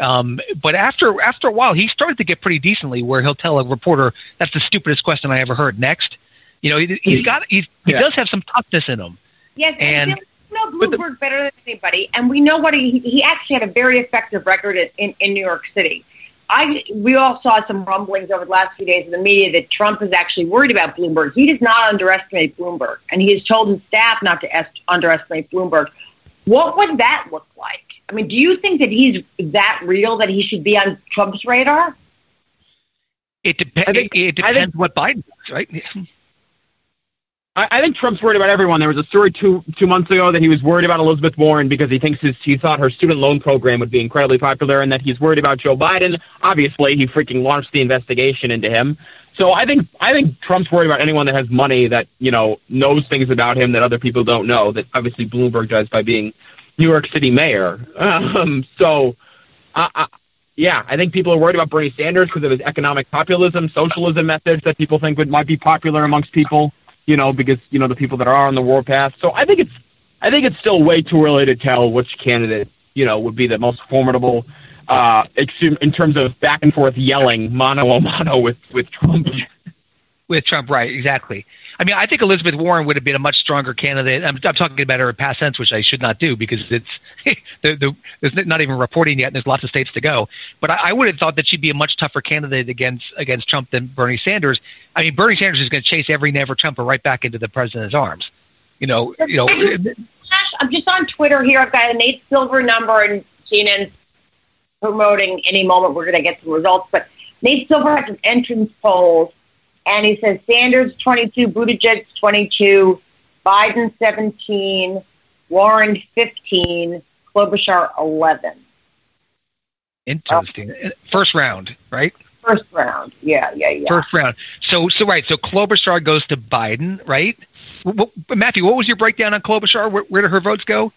[0.00, 3.02] Um, but after after a while, he started to get pretty decently.
[3.02, 6.16] Where he'll tell a reporter, "That's the stupidest question I ever heard." Next,
[6.62, 8.00] you know, he, he's got he's, he Yeah.
[8.00, 9.18] does have some toughness in him.
[9.56, 13.22] Yes, And- and we know Bloomberg better than anybody, and we know what he he
[13.22, 16.04] actually had a very effective record in, in, in New York City.
[16.50, 19.70] I we all saw some rumblings over the last few days in the media that
[19.70, 21.34] Trump is actually worried about Bloomberg.
[21.34, 25.50] He does not underestimate Bloomberg, and he has told his staff not to est- underestimate
[25.50, 25.88] Bloomberg.
[26.46, 27.84] What would that look like?
[28.08, 31.44] I mean, do you think that he's that real that he should be on Trump's
[31.44, 31.94] radar?
[33.44, 36.08] It, dep- it, it depends what Biden does, right?
[37.70, 38.78] I, think Trump's worried about everyone.
[38.78, 41.68] There was a story two two months ago that he was worried about Elizabeth Warren
[41.68, 44.92] because he thinks his, he thought her student loan program would be incredibly popular, and
[44.92, 46.20] that he's worried about Joe Biden.
[46.42, 48.96] Obviously, he freaking launched the investigation into him.
[49.34, 52.60] So I think I think Trump's worried about anyone that has money that you know
[52.68, 54.72] knows things about him that other people don't know.
[54.72, 56.32] That obviously Bloomberg does by being
[56.76, 57.80] New York City mayor.
[57.98, 59.16] Um, so,
[59.74, 60.06] I, I,
[60.56, 64.26] yeah, I think people are worried about Bernie Sanders because of his economic populism, socialism
[64.26, 66.72] methods that people think would might be popular amongst people.
[67.08, 69.16] You know, because you know the people that are on the warpath.
[69.18, 69.72] So I think it's
[70.20, 73.46] I think it's still way too early to tell which candidate you know would be
[73.46, 74.44] the most formidable
[74.88, 79.28] uh, in terms of back and forth yelling mano a mano with with Trump.
[80.28, 80.90] With Trump, right?
[80.90, 81.46] Exactly.
[81.80, 84.24] I mean, I think Elizabeth Warren would have been a much stronger candidate.
[84.24, 86.98] I'm, I'm talking about her in past tense, which I should not do because it's
[87.62, 89.28] the, the, there's not even reporting yet.
[89.28, 90.28] And there's lots of states to go.
[90.60, 93.48] But I, I would have thought that she'd be a much tougher candidate against against
[93.48, 94.60] Trump than Bernie Sanders.
[94.96, 97.48] I mean, Bernie Sanders is going to chase every never Trumper right back into the
[97.48, 98.30] president's arms.
[98.80, 99.48] You know, you know.
[100.60, 101.60] I'm just on Twitter here.
[101.60, 103.92] I've got a Nate Silver number, and CNN's
[104.82, 106.88] promoting any moment we're going to get some results.
[106.90, 107.08] But
[107.40, 109.32] Nate Silver has his entrance polls
[109.88, 113.00] and he says Sanders 22, Buttigieg 22,
[113.44, 115.02] Biden 17,
[115.48, 117.02] Warren 15,
[117.34, 118.52] Klobuchar 11.
[120.06, 120.74] Interesting.
[121.10, 122.14] First round, right?
[122.42, 123.12] First round.
[123.22, 123.88] Yeah, yeah, yeah.
[123.88, 124.36] First round.
[124.60, 125.24] So, so right.
[125.26, 127.38] So Klobuchar goes to Biden, right?
[127.84, 129.90] W- w- Matthew, what was your breakdown on Klobuchar?
[129.90, 130.92] Where, where did her votes go?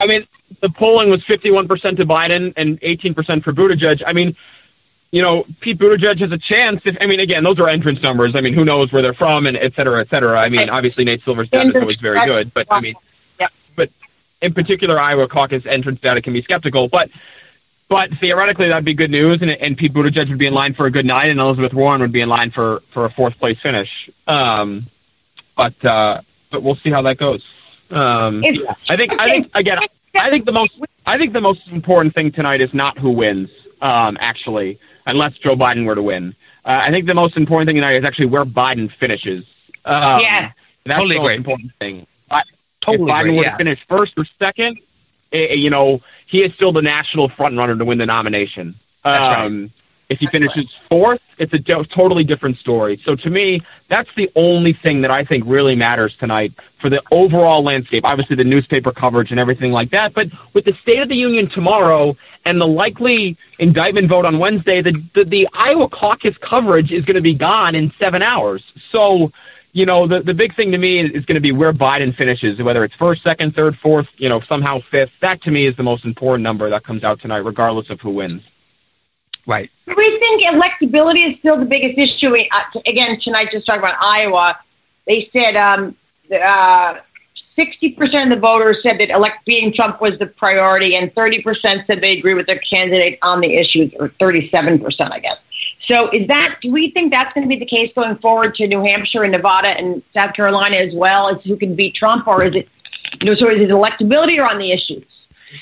[0.00, 0.26] I mean,
[0.60, 4.02] the polling was 51% to Biden and 18% for Buttigieg.
[4.04, 4.34] I mean,
[5.12, 6.84] you know, Pete Buttigieg has a chance.
[6.86, 8.34] If I mean, again, those are entrance numbers.
[8.34, 10.40] I mean, who knows where they're from and et cetera, et cetera.
[10.40, 12.94] I mean, obviously Nate Silver's data is always very good, but I mean,
[13.38, 13.48] yeah.
[13.76, 13.90] but
[14.40, 16.88] in particular, Iowa caucus entrance data can be skeptical.
[16.88, 17.10] But
[17.88, 20.86] but theoretically, that'd be good news, and, and Pete Buttigieg would be in line for
[20.86, 23.60] a good night, and Elizabeth Warren would be in line for for a fourth place
[23.60, 24.08] finish.
[24.26, 24.86] Um,
[25.58, 27.44] but uh, but we'll see how that goes.
[27.90, 28.42] Um,
[28.88, 29.78] I think I think again,
[30.14, 30.72] I think the most
[31.04, 33.50] I think the most important thing tonight is not who wins.
[33.82, 36.34] Um, actually, unless Joe Biden were to win,
[36.64, 39.44] uh, I think the most important thing tonight is actually where Biden finishes.
[39.84, 40.52] Um, Yeah.
[40.84, 41.34] that's Totally the most agree.
[41.36, 42.06] important thing.
[42.30, 42.42] I,
[42.80, 43.50] Totally if Biden agree, were yeah.
[43.52, 44.78] to finish first or second,
[45.32, 48.74] eh, you know, he is still the national front runner to win the nomination.
[49.04, 49.70] That's um,
[50.08, 52.96] If he finishes fourth, it's a do- totally different story.
[52.98, 57.02] So to me, that's the only thing that I think really matters tonight for the
[57.10, 58.04] overall landscape.
[58.04, 60.12] Obviously, the newspaper coverage and everything like that.
[60.12, 64.82] But with the State of the Union tomorrow and the likely indictment vote on Wednesday,
[64.82, 68.70] the the, the Iowa caucus coverage is going to be gone in seven hours.
[68.90, 69.32] So
[69.72, 72.14] you know, the, the big thing to me is, is going to be where Biden
[72.14, 75.18] finishes, whether it's first, second, third, fourth, you know, somehow fifth.
[75.20, 78.10] That to me is the most important number that comes out tonight, regardless of who
[78.10, 78.46] wins.
[79.46, 79.70] Right.
[79.86, 82.34] We think electability is still the biggest issue?
[82.34, 84.58] Uh, again, tonight, just talking about Iowa,
[85.06, 85.96] they said um,
[86.32, 86.98] uh,
[87.58, 92.00] 60% of the voters said that elect beating Trump was the priority, and 30% said
[92.00, 95.38] they agree with their candidate on the issues, or 37%, I guess.
[95.84, 98.66] So is that, do we think that's going to be the case going forward to
[98.66, 102.44] New Hampshire and Nevada and South Carolina as well as who can beat Trump, or
[102.44, 102.68] is it,
[103.20, 105.04] you know, so is it electability or on the issues?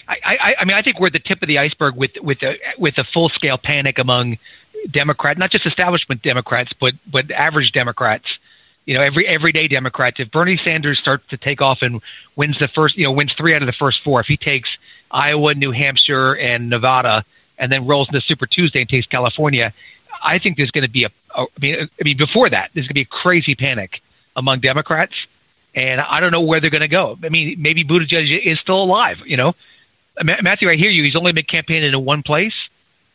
[0.09, 2.42] I, I, I mean, I think we're at the tip of the iceberg with with
[2.42, 4.38] a with a full scale panic among
[4.90, 8.38] Democrat, not just establishment Democrats, but but average Democrats.
[8.87, 10.20] You know, every everyday Democrats.
[10.20, 12.00] If Bernie Sanders starts to take off and
[12.37, 14.79] wins the first, you know, wins three out of the first four, if he takes
[15.11, 17.24] Iowa, New Hampshire, and Nevada,
[17.59, 19.72] and then rolls into Super Tuesday and takes California,
[20.24, 21.11] I think there's going to be a.
[21.37, 24.03] a I mean, I mean, before that, there's going to be a crazy panic
[24.35, 25.26] among Democrats,
[25.74, 27.18] and I don't know where they're going to go.
[27.22, 29.22] I mean, maybe Buttigieg is still alive.
[29.26, 29.55] You know,
[30.23, 31.03] Matthew, I hear you.
[31.03, 32.68] He's only been campaigning in one place,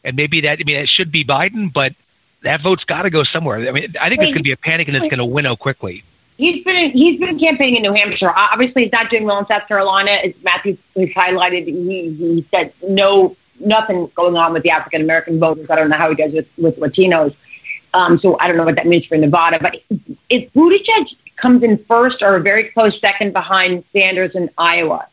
[0.04, 0.60] and maybe that.
[0.60, 1.94] I mean, it should be Biden, but
[2.42, 3.68] that vote's got to go somewhere.
[3.68, 5.56] I mean, I think there's going to be a panic, and it's going to winnow
[5.56, 6.04] quickly.
[6.38, 8.32] He's been he's been campaigning in New Hampshire.
[8.36, 10.12] Obviously, he's not doing well in South Carolina.
[10.12, 15.40] As Matthew has highlighted, he, he said no nothing going on with the African American
[15.40, 15.70] voters.
[15.70, 17.36] I don't know how he does with with Latinos.
[17.94, 19.58] Um, so I don't know what that means for Nevada.
[19.62, 19.82] But
[20.30, 25.08] if Buttigieg comes in first or a very close second behind Sanders in Iowa,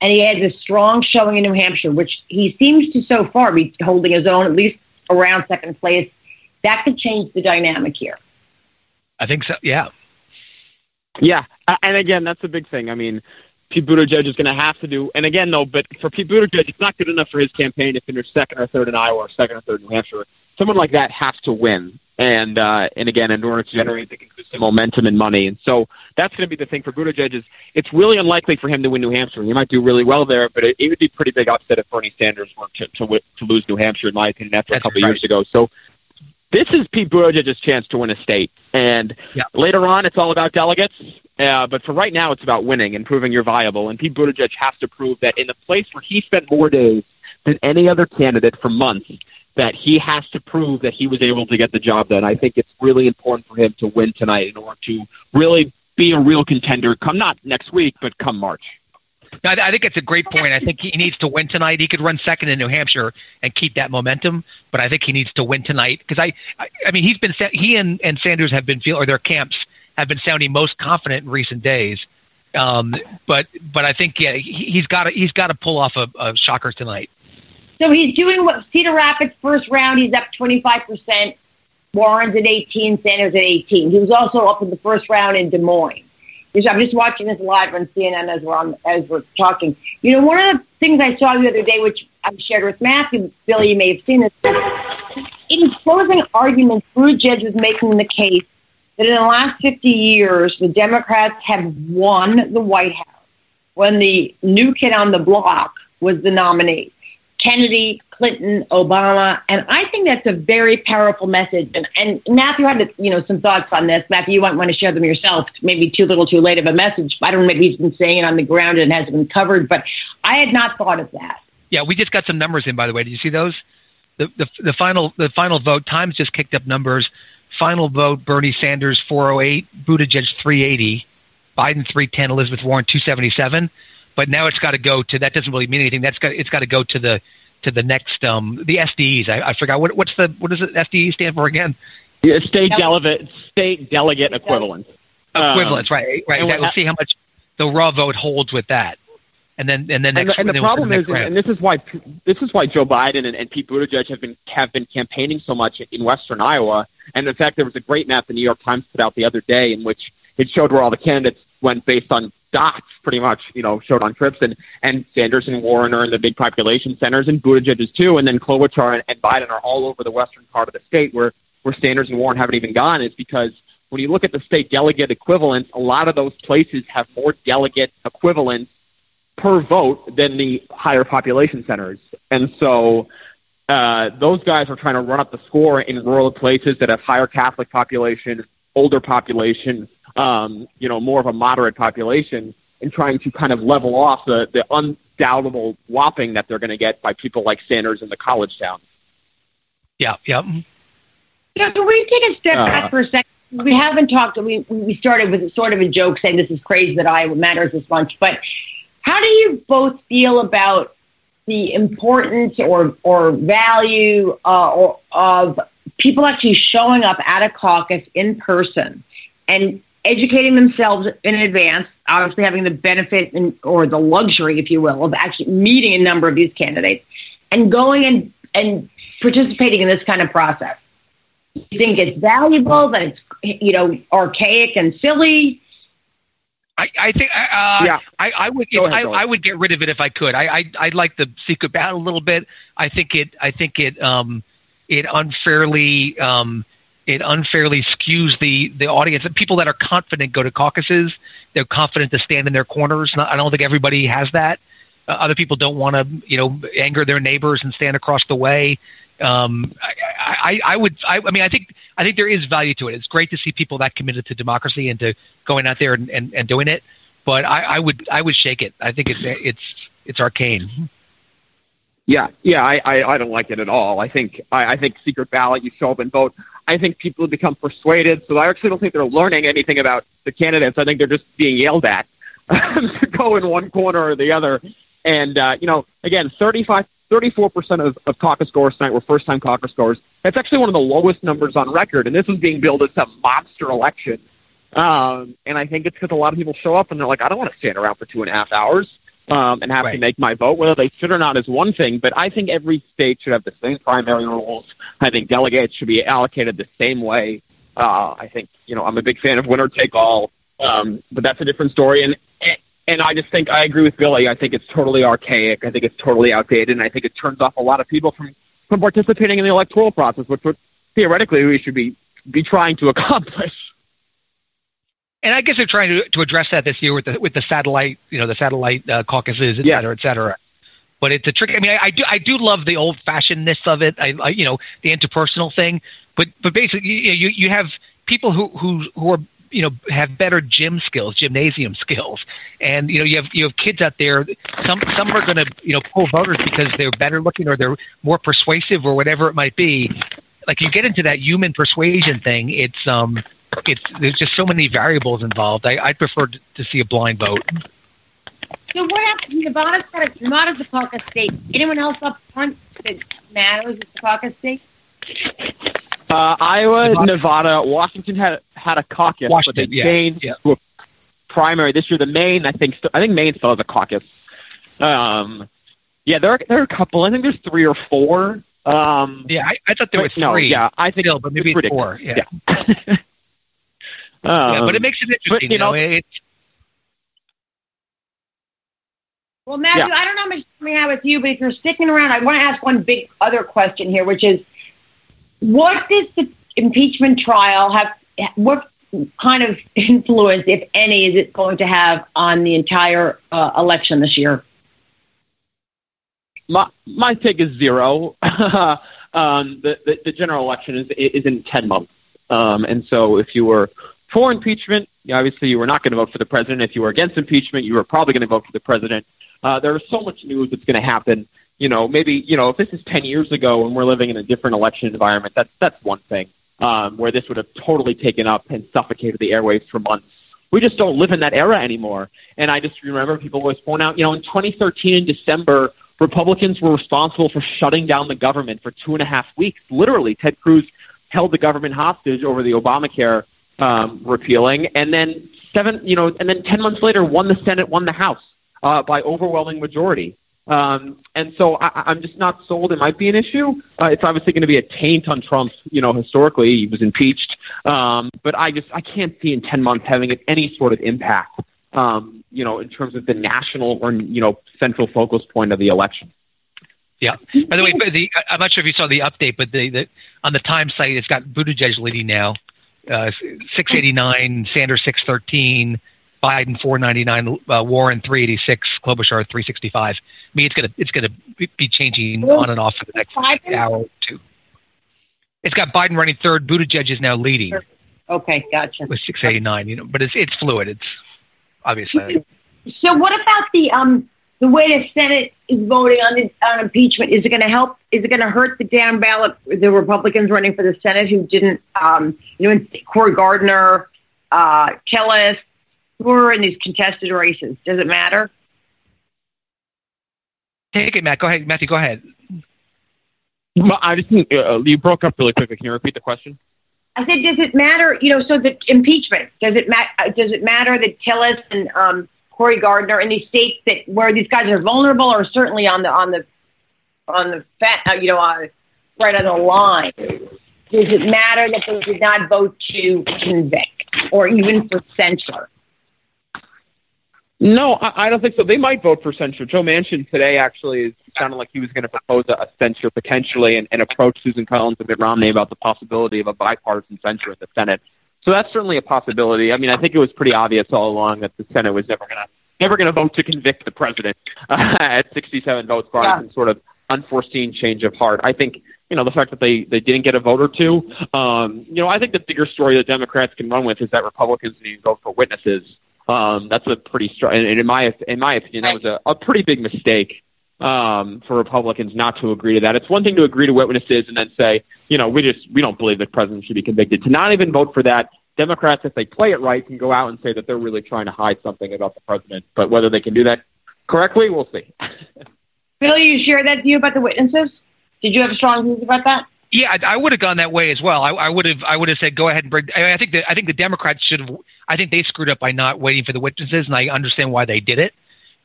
[0.00, 3.52] and he has a strong showing in New Hampshire, which he seems to so far
[3.52, 4.78] be holding his own at least
[5.10, 6.10] around second place,
[6.62, 8.18] that could change the dynamic here.
[9.18, 9.56] I think so.
[9.62, 9.88] Yeah.
[11.20, 12.88] Yeah, uh, and again, that's a big thing.
[12.88, 13.20] I mean,
[13.68, 16.68] Pete Buttigieg is going to have to do, and again, though, but for Pete Buttigieg,
[16.68, 19.28] it's not good enough for his campaign to finish second or third in Iowa or
[19.28, 20.24] second or third in New Hampshire.
[20.56, 24.16] Someone like that has to win, and uh, and again, in order to generate the
[24.18, 27.32] consistent momentum and money, and so that's going to be the thing for Buttigieg.
[27.32, 29.42] Is it's really unlikely for him to win New Hampshire.
[29.42, 31.88] He might do really well there, but it, it would be pretty big upset if
[31.88, 35.00] Bernie Sanders were to to, to lose New Hampshire, in my opinion, after a couple
[35.00, 35.08] right.
[35.08, 35.42] years ago.
[35.44, 35.70] So
[36.50, 39.16] this is Pete Buttigieg's chance to win a state, and
[39.54, 41.02] later on, it's all about delegates.
[41.38, 43.88] Uh, but for right now, it's about winning and proving you're viable.
[43.88, 47.02] And Pete Buttigieg has to prove that in the place where he spent more days
[47.44, 49.10] than any other candidate for months,
[49.54, 52.24] that he has to prove that he was able to get the job done.
[52.24, 56.12] I think it's really important for him to win tonight in order to really be
[56.12, 56.94] a real contender.
[56.94, 58.80] Come not next week, but come March.
[59.44, 60.52] I think it's a great point.
[60.52, 61.80] I think he needs to win tonight.
[61.80, 65.12] He could run second in New Hampshire and keep that momentum, but I think he
[65.12, 68.50] needs to win tonight because I, I, I mean, he's been he and, and Sanders
[68.50, 69.64] have been feel or their camps
[69.96, 72.06] have been sounding most confident in recent days.
[72.54, 75.96] Um, but but I think yeah, he, he's got to he's got to pull off
[75.96, 77.08] a, a shocker tonight.
[77.80, 79.98] So he's doing what Cedar Rapids first round.
[79.98, 81.34] He's up 25%.
[81.94, 83.90] Warren's at 18, Sanders at 18.
[83.90, 86.04] He was also up in the first round in Des Moines.
[86.54, 89.74] I'm just watching this live on CNN as we're on, as we're talking.
[90.02, 92.80] You know, one of the things I saw the other day, which I shared with
[92.82, 94.32] Matthew, Billy, you may have seen this.
[95.48, 98.44] In closing arguments, Buttigieg was making the case
[98.98, 103.06] that in the last 50 years, the Democrats have won the White House
[103.74, 106.92] when the new kid on the block was the nominee.
[107.40, 111.70] Kennedy, Clinton, Obama, and I think that's a very powerful message.
[111.74, 114.04] And, and Matthew had, you know, some thoughts on this.
[114.10, 115.48] Matthew, you might want to share them yourself.
[115.62, 117.18] Maybe too little, too late of a message.
[117.22, 117.46] I don't know.
[117.46, 119.84] Maybe he's been saying it on the ground and hasn't been covered, but
[120.22, 121.40] I had not thought of that.
[121.70, 122.76] Yeah, we just got some numbers in.
[122.76, 123.60] By the way, did you see those?
[124.18, 125.86] The the, the final the final vote.
[125.86, 127.10] Times just kicked up numbers.
[127.58, 131.06] Final vote: Bernie Sanders 408, Buttigieg 380,
[131.56, 133.70] Biden 310, Elizabeth Warren 277.
[134.20, 135.32] But now it's got to go to that.
[135.32, 136.02] Doesn't really mean anything.
[136.02, 137.22] That's got it's got to go to the
[137.62, 139.30] to the next um the SDEs.
[139.30, 141.74] I, I forgot what what's the what does the SDE stand for again?
[142.22, 144.86] Yeah, state delegate state delegate equivalent.
[145.34, 146.22] Equivalents, Um, right?
[146.28, 146.40] Right.
[146.40, 147.16] and what We'll see how much
[147.56, 148.98] the raw vote holds with that,
[149.56, 151.24] and then and then and next, the, and the go to problem the is, round.
[151.24, 151.78] and this is why
[152.26, 155.54] this is why Joe Biden and, and Pete Buttigieg have been have been campaigning so
[155.54, 156.86] much in Western Iowa.
[157.14, 159.24] And in fact, there was a great map the New York Times put out the
[159.24, 163.20] other day in which it showed where all the candidates went based on dots, pretty
[163.20, 163.50] much.
[163.54, 166.96] You know, showed on trips, and and Sanders and Warren are in the big population
[166.98, 170.10] centers, and Buttigieg is too, and then Klobuchar and, and Biden are all over the
[170.10, 171.32] western part of the state where
[171.62, 173.02] where Sanders and Warren haven't even gone.
[173.02, 173.52] Is because
[173.90, 177.34] when you look at the state delegate equivalents, a lot of those places have more
[177.44, 178.72] delegate equivalents
[179.36, 181.98] per vote than the higher population centers.
[182.30, 183.08] And so
[183.68, 187.00] uh, those guys are trying to run up the score in rural places that have
[187.00, 188.44] higher Catholic population,
[188.74, 189.88] older population,
[190.20, 194.24] um, you know, more of a moderate population, and trying to kind of level off
[194.24, 198.16] the, the undoubtable whopping that they're going to get by people like Sanders in the
[198.16, 198.80] college town.
[199.98, 200.42] Yeah, yeah.
[200.42, 200.62] You
[201.56, 203.30] know, can we take a step Uh, back for a second?
[203.52, 204.38] We haven't talked.
[204.38, 207.72] We we started with sort of a joke saying this is crazy that Iowa matters
[207.72, 208.18] this much.
[208.20, 208.40] But
[209.02, 210.94] how do you both feel about
[211.46, 215.58] the importance or or value uh, or, of
[215.98, 219.02] people actually showing up at a caucus in person
[219.48, 221.86] and educating themselves in advance?
[222.08, 226.02] Obviously, having the benefit and, or the luxury, if you will, of actually meeting a
[226.02, 227.04] number of these candidates
[227.50, 228.88] and going and and
[229.20, 230.76] participating in this kind of process
[231.54, 235.60] you think it's valuable, that it's you know archaic and silly?
[236.78, 237.98] I, I think uh, Yeah.
[238.18, 240.34] I, I would ahead, I, I would get rid of it if I could.
[240.34, 242.46] I I, I like the secret ballot a little bit.
[242.76, 244.42] I think it I think it um
[244.88, 246.64] it unfairly um
[247.06, 249.26] it unfairly skews the the audience.
[249.34, 251.16] People that are confident go to caucuses.
[251.52, 253.16] They're confident to stand in their corners.
[253.16, 254.60] Not, I don't think everybody has that.
[255.08, 258.36] Uh, other people don't want to you know anger their neighbors and stand across the
[258.36, 258.78] way.
[259.20, 260.96] Um, I, I, I would.
[261.06, 262.94] I, I mean, I think I think there is value to it.
[262.94, 266.08] It's great to see people that committed to democracy and to going out there and,
[266.10, 266.82] and, and doing it.
[267.24, 268.72] But I, I would I would shake it.
[268.80, 270.88] I think it's it's it's arcane.
[272.06, 274.00] Yeah, yeah, I, I, I don't like it at all.
[274.00, 276.34] I think I, I think secret ballot, you show up and vote.
[276.66, 280.32] I think people become persuaded, so I actually don't think they're learning anything about the
[280.32, 280.78] candidates.
[280.78, 282.06] I think they're just being yelled at
[282.50, 284.60] to go in one corner or the other.
[285.04, 289.26] And uh, you know, again, 35, 34 percent of, of caucus goers tonight were first
[289.26, 290.00] time caucus goers.
[290.22, 292.92] That's actually one of the lowest numbers on record, and this is being billed as
[292.92, 294.20] some monster election.
[294.72, 297.22] Um, and I think it's because a lot of people show up and they're like,
[297.22, 298.99] I don't want to stand around for two and a half hours
[299.30, 300.58] um, and have to make my vote.
[300.58, 303.44] Whether they should or not is one thing, but I think every state should have
[303.44, 304.74] the same primary rules.
[305.00, 307.42] I think delegates should be allocated the same way.
[307.76, 311.22] Uh, I think you know I'm a big fan of winner take all, um, but
[311.22, 312.02] that's a different story.
[312.02, 312.16] And
[312.88, 314.28] and I just think I agree with Billy.
[314.28, 315.64] I think it's totally archaic.
[315.64, 318.10] I think it's totally outdated, and I think it turns off a lot of people
[318.10, 318.34] from
[318.68, 320.56] from participating in the electoral process, which would
[320.94, 321.94] theoretically we should be
[322.28, 323.69] be trying to accomplish.
[325.22, 327.42] And I guess they're trying to to address that this year with the with the
[327.42, 330.36] satellite, you know, the satellite uh, caucuses, et cetera, et cetera.
[331.00, 331.50] But it's a trick.
[331.54, 333.94] I mean, I, I do I do love the old fashionedness of it.
[333.98, 335.82] I, I you know the interpersonal thing.
[336.16, 337.72] But but basically, you you, you have
[338.06, 339.18] people who who who are
[339.50, 342.24] you know have better gym skills, gymnasium skills,
[342.60, 344.26] and you know you have you have kids out there.
[344.66, 347.76] Some some are going to you know pull voters because they're better looking or they're
[348.02, 349.90] more persuasive or whatever it might be.
[350.46, 353.22] Like you get into that human persuasion thing, it's um
[353.66, 355.66] it's there's just so many variables involved.
[355.66, 357.42] I I prefer to, to see a blind vote.
[358.72, 359.44] So what happens?
[359.44, 361.32] Nevada's got a, Nevada's a caucus state.
[361.54, 362.96] Anyone else up front that
[363.32, 364.62] matters is the caucus state?
[366.08, 367.62] Uh, Iowa, Nevada.
[367.62, 370.34] Washington had had a caucus, Washington, but they yeah, changed yeah.
[370.44, 370.56] to a
[371.28, 371.98] primary this year.
[371.98, 374.02] The Maine, I think, st- I think Maine still has a caucus.
[374.80, 375.48] Um,
[376.04, 377.04] yeah, there are, there are a couple.
[377.04, 378.42] I think there's three or four.
[378.66, 380.48] Um, Yeah, I, I thought there was but no, three.
[380.48, 381.92] yeah, I think still, but maybe it's it's four.
[381.92, 382.26] ridiculous.
[382.48, 382.96] Yeah.
[384.24, 384.52] yeah.
[384.52, 385.50] yeah, but Um, it makes it interesting.
[385.50, 386.20] you you know, know- it's
[389.46, 389.96] Well, Matthew, Yeah.
[389.98, 392.12] I don't know how much time we have with you, but if you're sticking around,
[392.12, 394.40] I want to ask one big other question here, which is,
[395.40, 397.94] what does the impeachment trial have?
[398.36, 398.70] What
[399.18, 404.00] kind of influence, if any, is it going to have on the entire uh, election
[404.00, 404.44] this year?
[406.48, 408.16] my my take is zero.
[408.22, 411.92] um, the, the the general election is is in ten months,
[412.28, 413.70] um, and so if you were
[414.10, 416.62] for impeachment, obviously you were not going to vote for the president.
[416.62, 419.06] If you were against impeachment, you were probably going to vote for the president.
[419.42, 421.28] Uh, there's so much news that's going to happen.
[421.58, 424.16] You know, maybe you know if this is ten years ago and we're living in
[424.16, 426.28] a different election environment, that's that's one thing.
[426.58, 430.06] Um, where this would have totally taken up and suffocated the airwaves for months.
[430.50, 432.10] We just don't live in that era anymore.
[432.36, 436.60] And I just remember people always point out, you know, in 2013 in December, Republicans
[436.60, 439.62] were responsible for shutting down the government for two and a half weeks.
[439.70, 440.68] Literally, Ted Cruz
[441.08, 443.24] held the government hostage over the Obamacare
[443.60, 447.68] um, repealing, and then seven, you know, and then ten months later, won the Senate,
[447.68, 448.22] won the House
[448.62, 450.16] uh, by overwhelming majority.
[450.46, 452.72] Um, and so I, I'm just not sold.
[452.72, 453.60] It might be an issue.
[453.80, 455.52] Uh, it's obviously going to be a taint on Trump.
[455.70, 459.62] You know, historically he was impeached, um, but I just I can't see in ten
[459.62, 461.40] months having any sort of impact.
[461.72, 465.58] Um, you know, in terms of the national or you know central focus point of
[465.58, 466.12] the election.
[467.00, 467.16] Yeah.
[467.48, 469.88] By the way, the, I'm not sure if you saw the update, but the, the
[470.22, 472.34] on the Time site, it's got Buttigieg leading now,
[472.88, 473.10] uh,
[473.56, 475.80] 689, Sanders 613,
[476.22, 479.96] Biden 499, uh, Warren 386, Klobuchar 365.
[479.96, 479.98] I
[480.34, 481.08] mean, it's gonna it's gonna
[481.56, 484.20] be changing on and off for the next hour or two.
[485.42, 486.46] It's got Biden running third.
[486.46, 487.54] Buttigieg is now leading
[488.10, 488.84] Okay, gotcha.
[488.86, 489.68] with 689.
[489.68, 490.68] You know, but it's it's fluid.
[490.68, 490.86] It's
[491.64, 492.24] obviously.
[492.80, 494.09] So what about the um
[494.40, 497.12] the way the Senate is voting on the, on impeachment?
[497.12, 497.76] Is it going to help?
[497.90, 501.26] Is it going to hurt the down ballot the Republicans running for the Senate who
[501.26, 503.88] didn't um you know Cory Gardner,
[504.32, 505.38] uh, Tillis,
[505.98, 507.56] who are in these contested races?
[507.64, 508.30] Does it matter?
[510.72, 511.18] Take it, Matt.
[511.18, 511.68] Go ahead, Matthew.
[511.68, 512.02] Go ahead.
[513.56, 515.56] Well, I just uh, you broke up really quickly.
[515.56, 516.38] Can you repeat the question?
[516.96, 517.98] I said, does it matter?
[518.00, 521.70] You know, so the impeachment does it ma- uh, Does it matter that Tillis and
[521.74, 522.08] um,
[522.40, 525.90] Cory Gardner in these states that where these guys are vulnerable, or certainly on the
[525.90, 526.24] on the
[527.06, 528.48] on the fat, uh, you know, on,
[528.98, 529.92] right on the line?
[529.98, 535.50] Does it matter that they did not vote to convict or even for censure?
[537.40, 538.42] No, I, I don't think so.
[538.42, 539.44] They might vote for censure.
[539.44, 542.88] Joe Manchin today actually is sounded like he was going to propose a, a censure
[542.88, 546.98] potentially and, and approach Susan Collins and Mitt Romney about the possibility of a bipartisan
[547.02, 547.82] censure in the Senate.
[548.22, 549.52] So that's certainly a possibility.
[549.52, 552.06] I mean, I think it was pretty obvious all along that the Senate was never
[552.06, 552.26] going to
[552.60, 554.16] never going to vote to convict the president
[554.50, 556.16] uh, at 67 votes, barring Yeah.
[556.18, 556.60] some sort of
[556.90, 558.20] unforeseen change of heart.
[558.22, 558.58] I think
[558.90, 560.92] you know the fact that they they didn't get a vote or two.
[561.14, 564.04] Um, you know, I think the bigger story that Democrats can run with is that
[564.04, 565.62] Republicans need to vote for witnesses.
[566.08, 569.14] Um, that's a pretty strong, and in my in my opinion, that was a, a
[569.14, 570.22] pretty big mistake
[570.60, 572.76] um, for Republicans not to agree to that.
[572.76, 575.60] It's one thing to agree to witnesses and then say, you know, we just we
[575.60, 577.02] don't believe the president should be convicted.
[577.04, 580.08] To not even vote for that, Democrats, if they play it right, can go out
[580.08, 582.44] and say that they're really trying to hide something about the president.
[582.54, 583.42] But whether they can do that
[583.86, 584.72] correctly, we'll see.
[585.80, 587.50] Bill, you share that view about the witnesses?
[588.02, 589.26] Did you have a strong views about that?
[589.50, 591.02] Yeah, I, I would have gone that way as well.
[591.02, 591.62] I, I would have.
[591.64, 593.52] I would have said, "Go ahead and bring." I, I think that I think the
[593.52, 594.36] Democrats should have.
[594.68, 597.46] I think they screwed up by not waiting for the witnesses, and I understand why
[597.46, 597.92] they did it.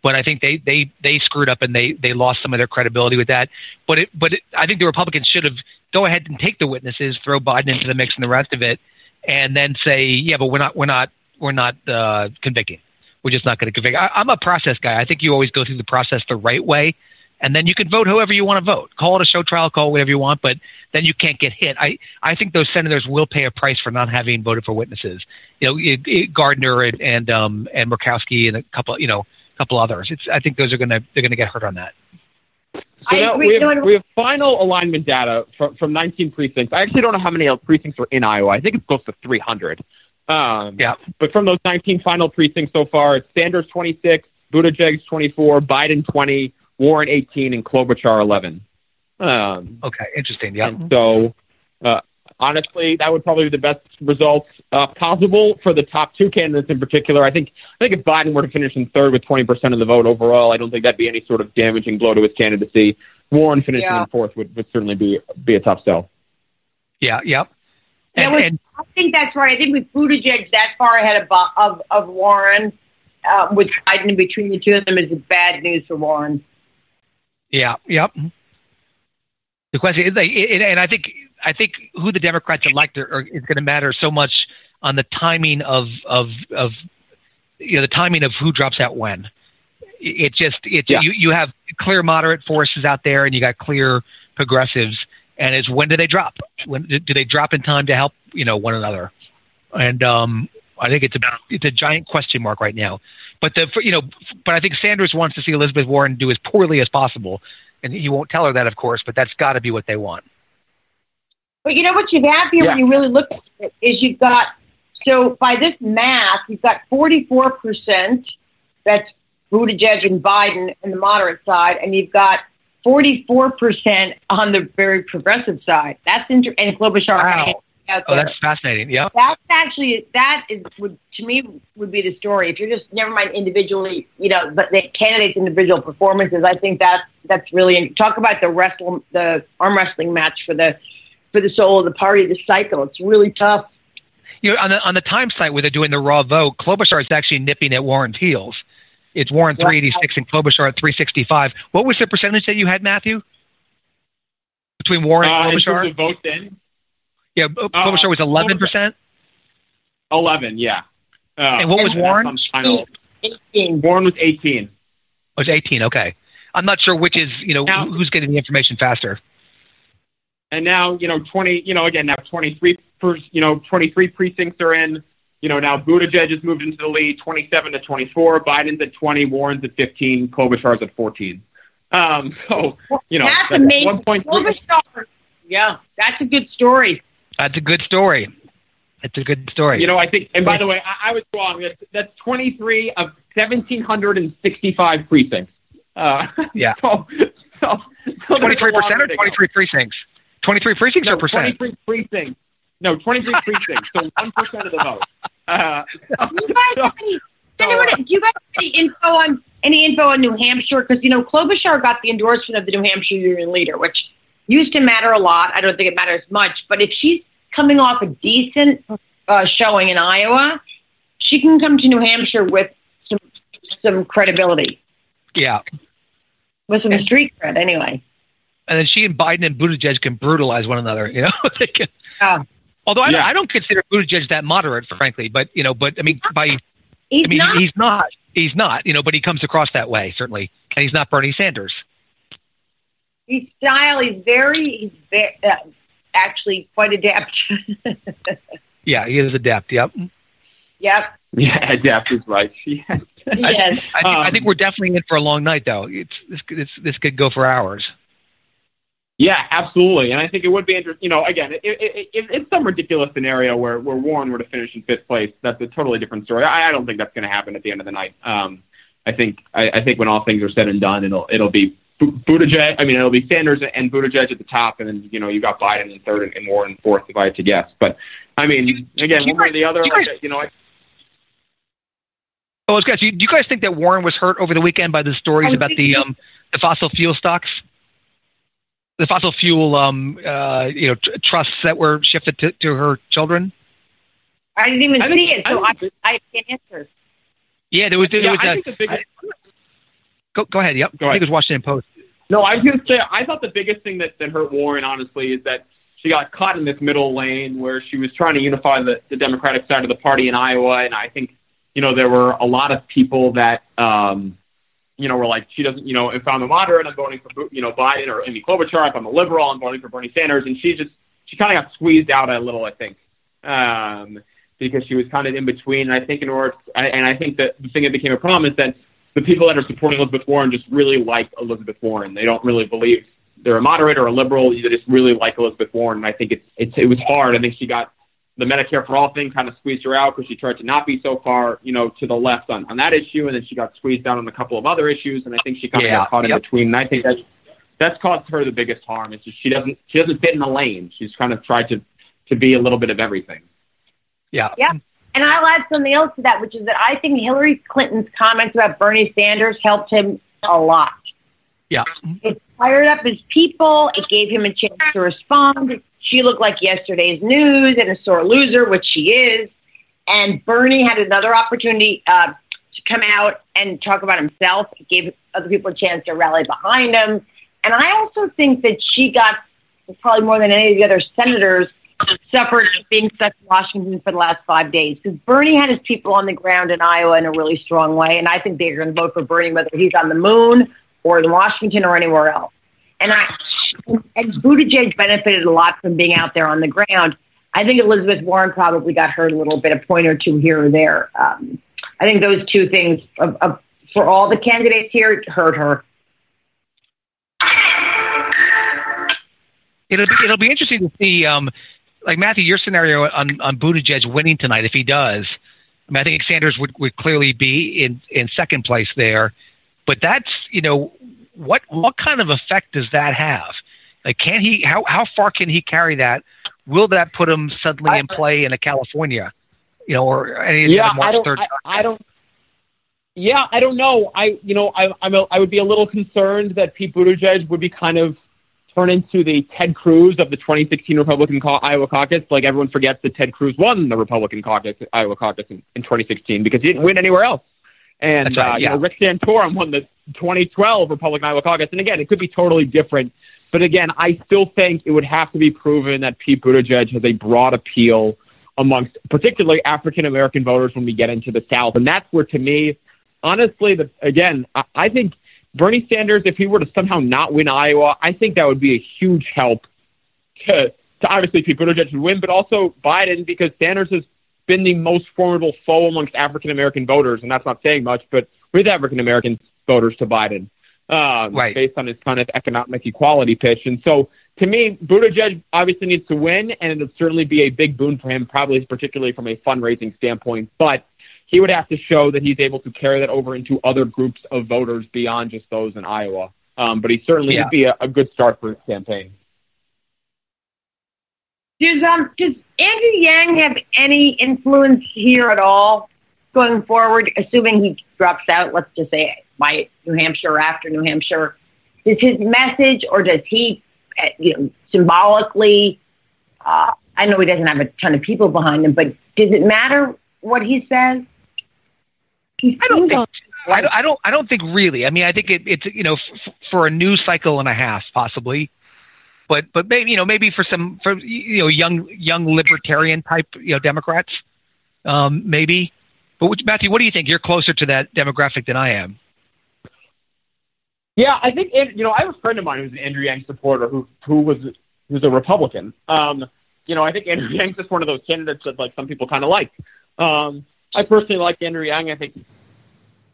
[0.06, 2.68] But I think they they they screwed up and they they lost some of their
[2.68, 3.50] credibility with that.
[3.88, 5.58] But it but it, I think the Republicans should have
[5.92, 8.62] go ahead and take the witnesses, throw Biden into the mix and the rest of
[8.62, 8.80] it,
[9.28, 12.82] and then say, "Yeah, but we're not we're not we're not uh, convicting.
[13.24, 15.02] We're just not going to convict." I, I'm a process guy.
[15.02, 16.94] I think you always go through the process the right way
[17.42, 18.96] and then you can vote whoever you want to vote.
[18.96, 20.58] Call it a show trial, call it whatever you want, but
[20.94, 21.76] then you can't get hit.
[21.80, 25.26] I, I think those senators will pay a price for not having voted for witnesses.
[25.60, 29.26] You know, it, it, Gardner and and um, and Murkowski and a couple, you know,
[29.58, 30.10] couple others.
[30.12, 31.94] It's I think those are gonna they're gonna get hurt on that.
[33.12, 36.74] So now we, have, we have final alignment data from, from 19 precincts.
[36.74, 38.50] I actually don't know how many precincts are in Iowa.
[38.50, 39.82] I think it's close to 300.
[40.28, 40.96] Um, yeah.
[41.20, 46.54] But from those 19 final precincts so far, it's Sanders 26, Buttigieg 24, Biden 20,
[46.80, 48.62] Warren 18, and Klobuchar 11.
[49.20, 50.56] Um, okay, interesting.
[50.56, 50.72] Yeah.
[50.90, 51.36] So,
[51.84, 52.02] uh,
[52.40, 56.70] honestly, that would probably be the best results uh, possible for the top two candidates
[56.70, 57.24] in particular.
[57.24, 59.86] I think I think if Biden were to finish in third with 20% of the
[59.86, 62.98] vote overall, I don't think that'd be any sort of damaging blow to his candidacy.
[63.32, 64.04] Warren finishing Yeah.
[64.04, 66.10] in fourth would, would certainly be be a tough sell.
[67.00, 67.22] Yeah.
[67.24, 67.52] Yep.
[68.16, 68.44] That was,
[68.78, 69.54] I think that's right.
[69.54, 72.72] I think with Buttigieg that far ahead of Bo- of, of Warren,
[73.28, 76.44] uh, with Biden in between the two of them, is bad news for Warren.
[77.50, 77.76] Yeah.
[77.88, 78.14] Yep.
[79.74, 81.12] The question is, and I think
[81.44, 84.48] I think who the Democrats elect are, are, is going to matter so much
[84.82, 86.72] on the timing of of of
[87.60, 89.30] you know the timing of who drops out when.
[90.00, 91.02] It just it Yeah.
[91.02, 94.04] you you have clear moderate forces out there, and you got clear
[94.36, 94.98] progressives,
[95.38, 96.38] and it's when do they drop?
[96.66, 99.12] When do they drop in time to help you know one another?
[99.74, 101.20] And um, I think it's a
[101.50, 103.00] it's a giant question mark right now.
[103.42, 104.02] But the you know,
[104.46, 107.42] but I think Sanders wants to see Elizabeth Warren do as poorly as possible
[107.84, 109.96] And he won't tell her that, of course, but that's got to be what they
[109.96, 110.24] want.
[111.66, 114.20] But you know what you have here when you really look at it is you've
[114.20, 114.50] got
[115.06, 118.26] so by this math you've got 44 percent
[118.86, 119.10] that's
[119.52, 122.42] Buttigieg and Biden on the moderate side, and you've got
[122.84, 125.98] 44 percent on the very progressive side.
[126.06, 127.62] That's inter- and Klobuchar Wow.
[127.88, 128.90] Oh, that's fascinating.
[128.90, 129.10] Yeah.
[129.14, 131.44] That's actually that is would to me
[131.76, 132.50] would be the story.
[132.50, 136.80] If you're just never mind individually, you know, but the candidates' individual performances, I think
[136.80, 140.78] that that's really talk about the wrestle the arm wrestling match for the
[141.36, 142.84] for the soul of the party, the cycle.
[142.84, 143.66] It's really tough.
[144.42, 147.02] You know, on the on the time site where they're doing the raw vote, Klobuchar
[147.02, 148.56] is actually nipping at Warren's heels.
[149.14, 151.54] It's Warren 386 and Klobuchar at 365.
[151.72, 153.22] What was the percentage that you had, Matthew?
[154.78, 155.64] Between Warren Uh, and in Klobuchar?
[155.66, 156.58] terms of votes in,
[157.36, 158.94] yeah, uh, was 11%.
[160.12, 160.82] 11, yeah.
[161.38, 162.28] Uh, And what was that's Warren?
[162.28, 162.88] on final-
[163.24, 163.82] 18.
[163.82, 164.64] Warren was 18.
[164.66, 164.70] It
[165.38, 165.82] was 18.
[165.84, 166.14] Okay.
[166.54, 169.20] I'm not sure which is, you know, who- who's getting the information faster.
[170.56, 172.78] And now, you know, 20, you know, again, now 23,
[173.32, 175.04] you know, 23 precincts are in.
[175.42, 178.46] You know, now Buttigieg has moved into the lead, 27 to 24.
[178.46, 181.44] Biden's at 20, Warren's at 15, Klobuchar's at 14.
[181.92, 182.78] Um, so,
[183.10, 184.00] you know, that's that's amazing.
[184.00, 184.24] 1.3.
[184.24, 185.06] Klobuchar,
[185.46, 187.04] yeah, that's a good story.
[187.38, 188.34] That's a good story.
[189.04, 189.82] It's a good story.
[189.82, 191.62] You know, I think, and by the way, I, I was wrong.
[191.62, 195.52] That's, that's 23 of 1,765 precincts.
[195.98, 196.74] Uh, Yeah.
[196.82, 197.06] so,
[197.60, 197.82] so,
[198.30, 199.16] so 23% or way to go.
[199.16, 199.98] 23 precincts?
[200.46, 201.58] 23 precincts No, or percent?
[201.58, 201.76] 23
[202.08, 202.40] precincts.
[202.82, 203.90] No, 23 precincts.
[203.96, 205.02] So 1% of the vote.
[205.48, 205.84] Uh,
[206.32, 207.20] You guys have any, does
[207.60, 210.82] anyone, do you guys have any info on any info on New Hampshire?
[210.82, 213.98] Because you know Klobuchar got the endorsement of the New Hampshire Union leader, which
[214.48, 215.52] used to matter a lot.
[215.54, 217.22] I don't think it matters much, but if she's
[217.56, 218.84] coming off a decent
[219.28, 220.62] uh, showing in Iowa,
[221.20, 222.72] she can come to New Hampshire with
[223.10, 223.20] some
[223.82, 224.82] some credibility,
[225.34, 225.62] Yeah.
[226.68, 228.04] with some street cred, anyway.
[228.68, 231.32] And then she and Biden and Buttigieg can brutalize one another, you know?
[231.60, 231.88] they can,
[232.88, 233.26] although I, don't, Yeah.
[233.26, 236.58] I don't consider Buttigieg that moderate, frankly, but, you know, but, I mean, by,
[237.10, 237.58] He's I mean, not.
[237.58, 238.06] he's not.
[238.34, 240.52] He's not, you know, but he comes across that way, certainly.
[240.76, 241.74] And he's not Bernie Sanders.
[243.28, 244.00] His style.
[244.00, 244.72] is very.
[244.78, 245.56] He's very, uh,
[246.14, 247.38] actually quite adept.
[248.88, 249.72] Yeah, he is adept.
[249.72, 249.94] Yep.
[250.78, 251.14] yep.
[251.34, 252.52] yeah, Adept is right.
[252.66, 253.02] Yes.
[253.26, 253.80] Yes.
[253.96, 255.88] I, think, I Um, think we're definitely in for a long night, though.
[255.90, 257.84] It's this, this, this could go for hours.
[259.18, 260.12] Yeah, absolutely.
[260.12, 261.04] And I think it would be interesting.
[261.04, 264.44] You know, again, it, it, it, it's some ridiculous scenario where, where Warren were to
[264.44, 265.32] finish in fifth place.
[265.42, 266.44] That's a totally different story.
[266.44, 268.14] I, I don't think that's going to happen at the end of the night.
[268.24, 268.62] Um,
[269.06, 271.78] I think I, I think when all things are said and done, it'll it'll be
[272.00, 272.76] Bu- Buttigieg.
[272.78, 275.40] I mean, it'll be Sanders and Buttigieg at the top, and then you know you
[275.40, 277.72] got Biden in third and, and Warren in fourth, if I had to guess.
[277.80, 277.98] But
[278.38, 279.86] I mean, again, one way or the other,
[280.22, 280.50] you know, I,
[282.68, 285.04] Oh, I was do you guys think that Warren was hurt over the weekend by
[285.04, 286.18] the stories about the um,
[286.52, 287.50] the fossil fuel stocks,
[288.98, 293.00] the fossil fuel um, uh, you know tr- trusts that were shifted to, to her
[293.10, 293.52] children?
[294.58, 296.88] I didn't even I see it, so I, think- I can't answer.
[297.72, 298.10] Yeah, there was.
[298.10, 299.06] There yeah, was I a, think the biggest.
[300.34, 300.78] go, go ahead.
[300.78, 300.92] Yep.
[300.98, 301.24] Go I think ahead.
[301.24, 301.88] it was Washington Post.
[302.30, 304.84] No, I was going to say, I thought the biggest thing that, that hurt Warren,
[304.84, 305.68] honestly, is that
[305.98, 309.16] she got caught in this middle lane where she was trying to unify the, the
[309.16, 310.84] Democratic side of the party in Iowa.
[310.86, 311.36] And I think,
[311.76, 314.38] you know, there were a lot of people that, um,
[314.98, 317.48] you know, were like, she doesn't, you know, if I'm a moderate, I'm voting for,
[317.52, 318.90] you know, Biden or Amy Klobuchar.
[318.90, 320.46] If I'm a liberal, I'm voting for Bernie Sanders.
[320.46, 320.92] And she just,
[321.26, 322.98] she kind of got squeezed out a little, I think,
[323.44, 324.20] um,
[324.58, 325.92] because she was kind of in between.
[325.92, 328.50] And I think in order, and I think that the thing that became a problem
[328.50, 328.76] is that
[329.16, 332.14] the people that are supporting Elizabeth Warren just really like Elizabeth Warren.
[332.14, 333.06] They don't really believe
[333.38, 334.52] they're a moderate or a liberal.
[334.52, 336.00] They just really like Elizabeth Warren.
[336.00, 337.36] And I think it's, it's it was hard.
[337.36, 337.94] I think she got
[338.38, 340.86] the Medicare for all thing kind of squeezed her out because she tried to not
[340.86, 343.56] be so far, you know, to the left on, on that issue, and then she
[343.56, 345.26] got squeezed down on a couple of other issues.
[345.26, 346.68] And I think she kind of Yeah, got caught in between.
[346.68, 347.22] And I think that's
[347.78, 349.14] that's caused her the biggest harm.
[349.14, 350.92] It's just she doesn't she doesn't fit in the lane.
[350.98, 351.82] She's kind of tried to
[352.28, 353.44] to be a little bit of everything.
[354.32, 354.54] Yeah.
[354.58, 354.72] Yeah.
[355.14, 358.54] And I'll add something else to that, which is that I think Hillary Clinton's comments
[358.56, 360.92] about Bernie Sanders helped him a lot.
[361.70, 361.86] Yeah.
[362.22, 363.92] It fired up his people.
[363.96, 365.82] It gave him a chance to respond.
[366.06, 369.50] She looked like yesterday's news and a sore loser, which she is.
[370.08, 374.68] And Bernie had another opportunity uh, to come out and talk about himself.
[374.78, 377.26] It gave other people a chance to rally behind him.
[377.64, 379.40] And I also think that she got
[380.00, 381.70] probably more than any of the other senators
[382.32, 386.14] suffered being stuck in Washington for the last five days because Bernie had his people
[386.14, 388.94] on the ground in Iowa in a really strong way, and I think they're going
[388.94, 390.72] to vote for Bernie whether he's on the moon
[391.04, 392.52] or in Washington or anywhere else.
[393.00, 393.36] And I
[394.16, 397.18] and Buttigieg benefited a lot from being out there on the ground.
[397.54, 400.66] I think Elizabeth Warren probably got hurt a little bit, a point or two here
[400.66, 401.10] or there.
[401.16, 401.60] Um,
[402.00, 403.02] I think those two things
[403.94, 405.84] for all the candidates here hurt her.
[409.90, 411.26] It'll be it'll be interesting to see.
[411.26, 411.50] Um,
[412.06, 415.26] like Matthew, your scenario on on Buttigieg winning tonight, if he does,
[415.88, 419.34] I mean, I think Sanders would, would clearly be in in second place there.
[419.86, 420.92] But that's you know
[421.36, 423.54] what what kind of effect does that have?
[424.04, 426.24] Like, can he how how far can he carry that?
[426.68, 429.32] Will that put him suddenly in play in a California?
[429.88, 431.40] You know, or any of the yeah, other March I don't, third.
[431.40, 432.02] I, I don't.
[433.18, 434.12] Yeah, I don't know.
[434.14, 437.48] I, you know, I, I'm, a, I would be a little concerned that Pete Buttigieg
[437.48, 438.18] would be kind of
[438.76, 442.24] turn into the Ted Cruz of the 2016 Republican cau- Iowa caucus.
[442.30, 446.44] Like everyone forgets that Ted Cruz won the Republican caucus, Iowa caucus in, in 2016
[446.44, 447.42] because he didn't win anywhere else.
[448.02, 448.70] And right, uh, you yeah.
[448.72, 451.70] know, Rick Santorum won the 2012 Republican Iowa caucus.
[451.72, 453.12] And again, it could be totally different.
[453.52, 457.04] But again, I still think it would have to be proven that Pete Buttigieg has
[457.04, 458.18] a broad appeal
[458.58, 461.76] amongst particularly African American voters when we get into the South.
[461.76, 462.78] And that's where, to me,
[463.24, 465.14] honestly, the, again, I, I think
[465.54, 468.74] Bernie Sanders, if he were to somehow not win Iowa, I think that would be
[468.74, 469.68] a huge help
[470.48, 470.70] to,
[471.02, 474.04] to obviously Pete Buttigieg would win, but also Biden because Sanders has
[474.46, 478.30] been the most formidable foe amongst African American voters, and that's not saying much, but
[478.52, 480.50] with African American voters to Biden,
[480.90, 481.54] um, Right.
[481.56, 483.66] based on his kind of economic equality pitch.
[483.66, 487.50] And so, to me, Buttigieg obviously needs to win, and it would certainly be a
[487.50, 490.50] big boon for him, probably particularly from a fundraising standpoint.
[490.58, 490.86] But
[491.28, 494.22] he would have to show that he's able to carry that over into other groups
[494.32, 496.32] of voters beyond just those in Iowa.
[496.58, 497.44] Um, but he certainly Yeah.
[497.44, 499.12] would be a, a good start for his campaign.
[501.60, 505.90] Does um does Andrew Yang have any influence here at all
[506.34, 507.12] going forward?
[507.18, 511.38] Assuming he drops out, let's just say by New Hampshire after New Hampshire,
[511.86, 513.62] does his message or does he,
[514.02, 515.80] uh, you know, symbolically?
[516.42, 519.44] Uh, I know he doesn't have a ton of people behind him, but does it
[519.44, 521.04] matter what he says?
[522.38, 523.10] He I don't think.
[523.48, 524.00] I don't, I don't.
[524.04, 524.86] I don't think really.
[524.86, 527.54] I mean, I think it, it's you know f- for a news cycle and a
[527.54, 528.50] half possibly,
[529.28, 533.28] but but maybe you know maybe for some for you know young young libertarian type
[533.36, 534.12] you know Democrats,
[534.84, 535.72] um, maybe.
[536.20, 537.08] But Matthew, what do you think?
[537.08, 539.00] You're closer to that demographic than I am.
[540.96, 543.26] Yeah, I think you know I have a friend of mine who's an Andrew Yang
[543.26, 544.38] supporter who who was
[544.90, 545.74] who's a Republican.
[545.88, 546.26] Um,
[546.66, 549.08] you know, I think Andrew Yang's just one of those candidates that like some people
[549.08, 549.52] kind of like.
[549.98, 551.92] Um, I personally like Andrew Yang.
[551.92, 552.26] I think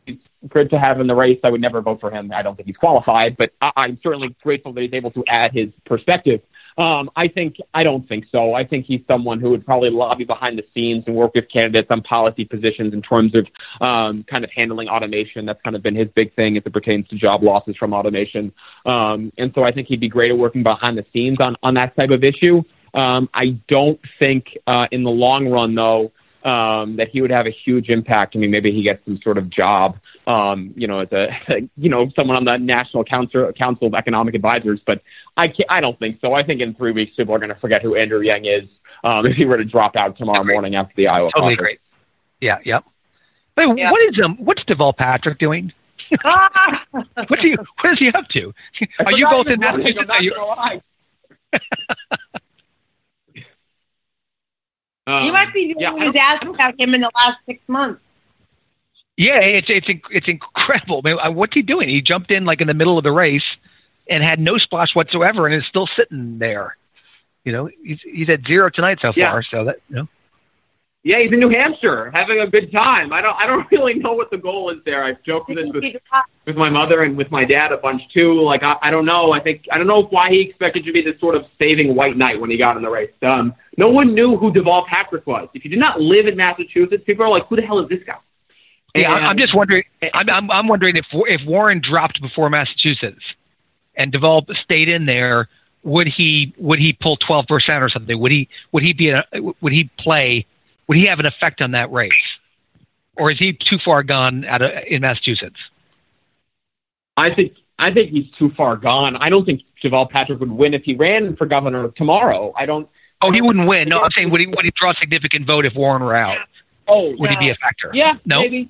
[0.06, 0.18] he's
[0.48, 1.40] good to have in the race.
[1.44, 2.32] I would never vote for him.
[2.34, 5.52] I don't think he's qualified, but I, I'm certainly grateful that he's able to add
[5.52, 6.42] his perspective.
[6.78, 8.54] Um, I think I don't think so.
[8.54, 11.90] I think he's someone who would probably lobby behind the scenes and work with candidates
[11.92, 13.48] on policy positions in terms of
[13.82, 15.46] um, kind of handling automation.
[15.46, 18.54] That's kind of been his big thing as it pertains to job losses from automation.
[18.86, 21.74] Um, and so I think he'd be great at working behind the scenes on on
[21.76, 22.64] that type of issue.
[22.94, 26.12] Um, I don't think uh, in the long run, though,
[26.44, 28.36] um, that he would have a huge impact.
[28.36, 31.90] I mean, maybe he gets some sort of job, um, you know, as a, you
[31.90, 35.02] know, someone on the National Council, Council of Economic Advisors, but
[35.38, 36.34] I can't, I don't think so.
[36.34, 38.70] I think in three weeks people are going to forget who Andrew Yang is
[39.04, 41.64] um, if he were to drop out tomorrow morning after the Iowa Totally caucus.
[41.64, 41.80] great.
[42.40, 42.58] Yeah.
[42.64, 42.86] Yep.
[43.58, 45.72] Hey, what is um what's Deval Patrick doing?
[46.92, 48.54] what's he what is he up to?
[49.06, 50.00] Are you forgot both he in was running, Massachusetts?
[50.02, 50.82] I'm not Are you- gonna lie.
[55.08, 57.38] Um, you might be the yeah, only one who's asked about him in the last
[57.46, 58.02] six months.
[59.18, 61.02] Yeah, it's it's it's incredible.
[61.02, 61.90] Man, uh, what's he doing?
[61.90, 63.44] He jumped in like in the middle of the race
[64.10, 66.78] and had no splash whatsoever, and is still sitting there.
[67.44, 69.32] You know, he's he's at zero tonight so Yeah.
[69.32, 69.44] far.
[69.44, 70.08] So that you know,
[71.04, 73.12] Yeah, he's in New Hampshire having a good time.
[73.12, 75.04] I don't I don't really know what the goal is there.
[75.04, 75.96] I've joked with this with,
[76.46, 78.40] with my mother and with my dad a bunch too.
[78.42, 79.32] Like I, I don't know.
[79.32, 82.18] I think I don't know why he expected to be this sort of saving white
[82.18, 83.12] knight when he got in the race.
[83.24, 85.50] Um, no one knew who Deval Patrick was.
[85.56, 88.04] If you did not live in Massachusetts, people are like, who the hell is this
[88.06, 88.18] guy?
[88.94, 89.10] yeah.
[89.12, 89.84] I'm, And- I'm just wondering.
[90.14, 93.24] I'm, I'm I'm wondering if if Warren dropped before Massachusetts
[93.96, 95.50] and Deval stayed in there,
[95.84, 98.20] would he would he pull twelve percent or something?
[98.20, 99.26] Would he would he be a,
[99.62, 100.46] would he play?
[100.92, 102.12] Would he have an effect on that race,
[103.16, 105.56] or is he too far gone out of in Massachusetts?
[107.16, 109.16] I think I think he's too far gone.
[109.16, 112.52] I don't think Deval Patrick would win if he ran for governor tomorrow.
[112.58, 112.90] I don't.
[113.22, 113.88] Oh, he wouldn't win.
[113.88, 116.40] No, I'm saying would he would he draw a significant vote if Warren were out?
[116.90, 117.92] Oh, Would he be a factor?
[117.94, 118.42] Yeah, No?
[118.42, 118.70] maybe,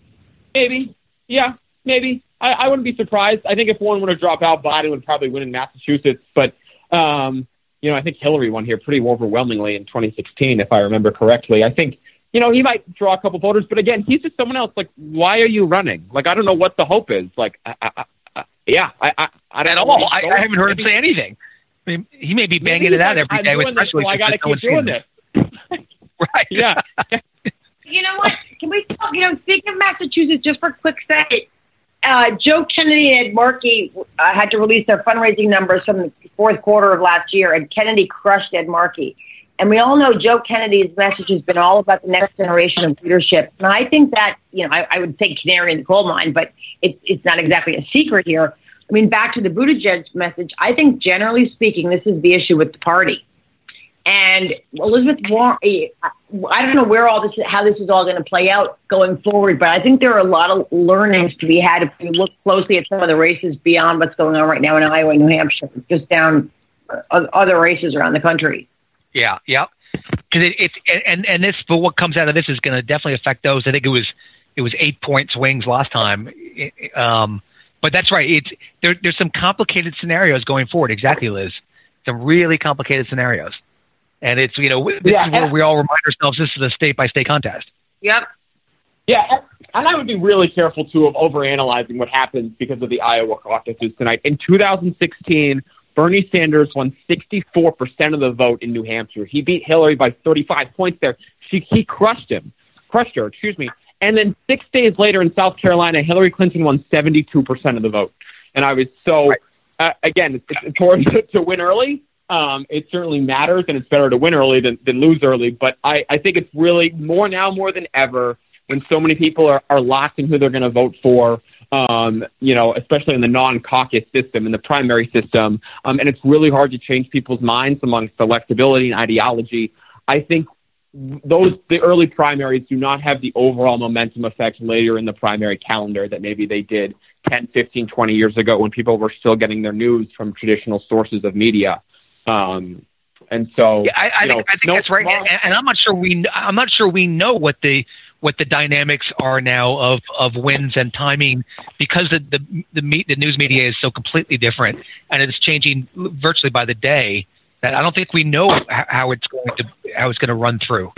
[0.53, 0.95] maybe,
[1.27, 1.53] yeah,
[1.85, 2.21] maybe.
[2.39, 3.47] I, I wouldn't be surprised.
[3.47, 6.23] I think if Warren were to drop out, Biden would probably win in Massachusetts.
[6.35, 6.53] But
[6.91, 7.47] um,
[7.81, 11.63] you know, I think Hillary won here pretty overwhelmingly in 2016, if I remember correctly.
[11.63, 11.97] I think
[12.33, 14.71] you know he might draw a couple voters, but again, he's just someone else.
[14.75, 16.07] Like, why are you running?
[16.11, 17.29] Like, I don't know what the hope is.
[17.37, 18.05] Like, I, I,
[18.35, 20.05] I, yeah, I, I, I don't At know all.
[20.11, 21.37] I, I haven't heard him say anything.
[21.85, 23.75] I mean, he may be banging he's it out like, every I'm day with doing
[23.75, 25.03] press this, so I got to keep doing this.
[26.35, 26.47] Right.
[26.51, 26.79] Yeah.
[27.83, 28.33] You know what?
[28.59, 29.13] Can we talk?
[29.13, 31.41] You know, speaking of Massachusetts, just for a quick second,
[32.03, 36.11] uh, Joe Kennedy and Ed Markey uh, had to release their fundraising numbers from the
[36.37, 39.15] fourth quarter of last year, and Kennedy crushed Ed Markey.
[39.61, 42.99] And we all know Joe Kennedy's message has been all about the next generation of
[43.03, 43.53] leadership.
[43.59, 46.33] And I think that, you know, I, I would say canary in the coal mine,
[46.33, 46.51] but
[46.81, 48.55] it's, it's not exactly a secret here.
[48.55, 52.57] I mean, back to the Buttigieg message, I think generally speaking, this is the issue
[52.57, 53.23] with the party.
[54.03, 58.23] And Elizabeth Warren, I don't know where all this, how this is all going to
[58.23, 61.59] play out going forward, but I think there are a lot of learnings to be
[61.59, 64.59] had if you look closely at some of the races beyond what's going on right
[64.59, 66.49] now in Iowa New Hampshire, just down
[66.89, 68.67] uh, other races around the country.
[69.13, 69.65] Yeah, yeah.
[69.91, 72.81] Because it, it's and and this, but what comes out of this is going to
[72.81, 73.63] definitely affect those.
[73.67, 74.11] I think it was
[74.55, 76.31] it was eight point swings last time.
[76.95, 77.41] Um,
[77.81, 78.29] but that's right.
[78.29, 78.51] It's
[78.81, 78.95] there.
[79.01, 80.91] There's some complicated scenarios going forward.
[80.91, 81.51] Exactly, Liz.
[82.05, 83.53] Some really complicated scenarios.
[84.21, 86.69] And it's, you know, this yeah, is where we all remind ourselves this is a
[86.69, 87.71] state by state contest.
[88.01, 88.27] Yep.
[89.07, 89.39] Yeah,
[89.73, 93.37] and I would be really careful too of overanalyzing what happens because of the Iowa
[93.37, 94.21] caucuses tonight.
[94.23, 95.63] In 2016,
[95.95, 99.25] Bernie Sanders won 64% of the vote in New Hampshire.
[99.25, 101.17] He beat Hillary by 35 points there.
[101.39, 102.53] She, he crushed him,
[102.89, 103.69] crushed her, excuse me.
[103.99, 108.13] And then six days later in South Carolina, Hillary Clinton won 72% of the vote.
[108.55, 109.39] And I was so, right.
[109.79, 113.89] uh, again, it's, it's important to, to win early, um, it certainly matters, and it's
[113.89, 115.51] better to win early than, than lose early.
[115.51, 118.37] But I, I think it's really more now more than ever
[118.67, 121.41] when so many people are, are locked in who they're going to vote for.
[121.73, 126.19] Um, you know, especially in the non-caucus system, in the primary system, um, and it's
[126.25, 129.71] really hard to change people's minds amongst electability and ideology.
[130.05, 130.47] I think
[130.93, 135.57] those the early primaries do not have the overall momentum effect later in the primary
[135.57, 136.95] calendar that maybe they did
[137.29, 141.23] 10, 15, 20 years ago when people were still getting their news from traditional sources
[141.23, 141.81] of media.
[142.27, 142.85] Um,
[143.29, 145.07] and so, yeah, I, I think, know, I think no, that's right.
[145.07, 147.85] And, and I'm not sure we, I'm not sure we know what the
[148.21, 151.43] what the dynamics are now of of wins and timing
[151.77, 155.87] because the the the, me, the news media is so completely different and it's changing
[155.95, 157.27] virtually by the day
[157.61, 159.65] that I don't think we know how it's going to
[159.95, 160.91] how it's going to run through.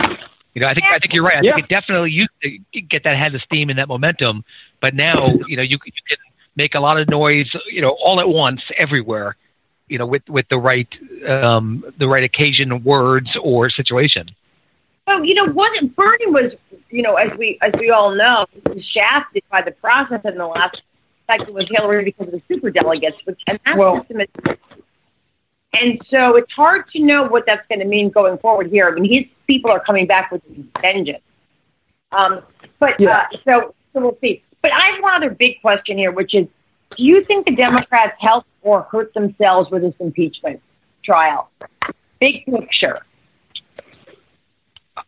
[0.54, 1.38] You know, I think I think you're right.
[1.38, 1.54] I yeah.
[1.54, 4.44] think it definitely used to get that head of steam and that momentum,
[4.80, 6.18] but now you know you, you can
[6.56, 9.36] make a lot of noise, you know, all at once everywhere,
[9.88, 10.88] you know, with with the right
[11.26, 14.30] um, the right occasion, words, or situation.
[15.06, 16.52] Well, you know, what Bernie was,
[16.90, 18.46] you know, as we as we all know,
[18.80, 20.82] shafted by the process in the last
[21.26, 24.06] cycle with Hillary because of the super delegates, which and that's well,
[25.74, 28.88] and so it's hard to know what that's going to mean going forward here.
[28.88, 30.42] I mean, his people are coming back with
[30.80, 31.22] vengeance.
[32.12, 32.42] Um,
[32.78, 33.26] but yeah.
[33.32, 34.42] uh, so so we'll see.
[34.62, 36.46] But I have one other big question here, which is
[36.96, 40.62] do you think the Democrats helped or hurt themselves with this impeachment
[41.02, 41.50] trial?
[42.20, 43.04] Big picture.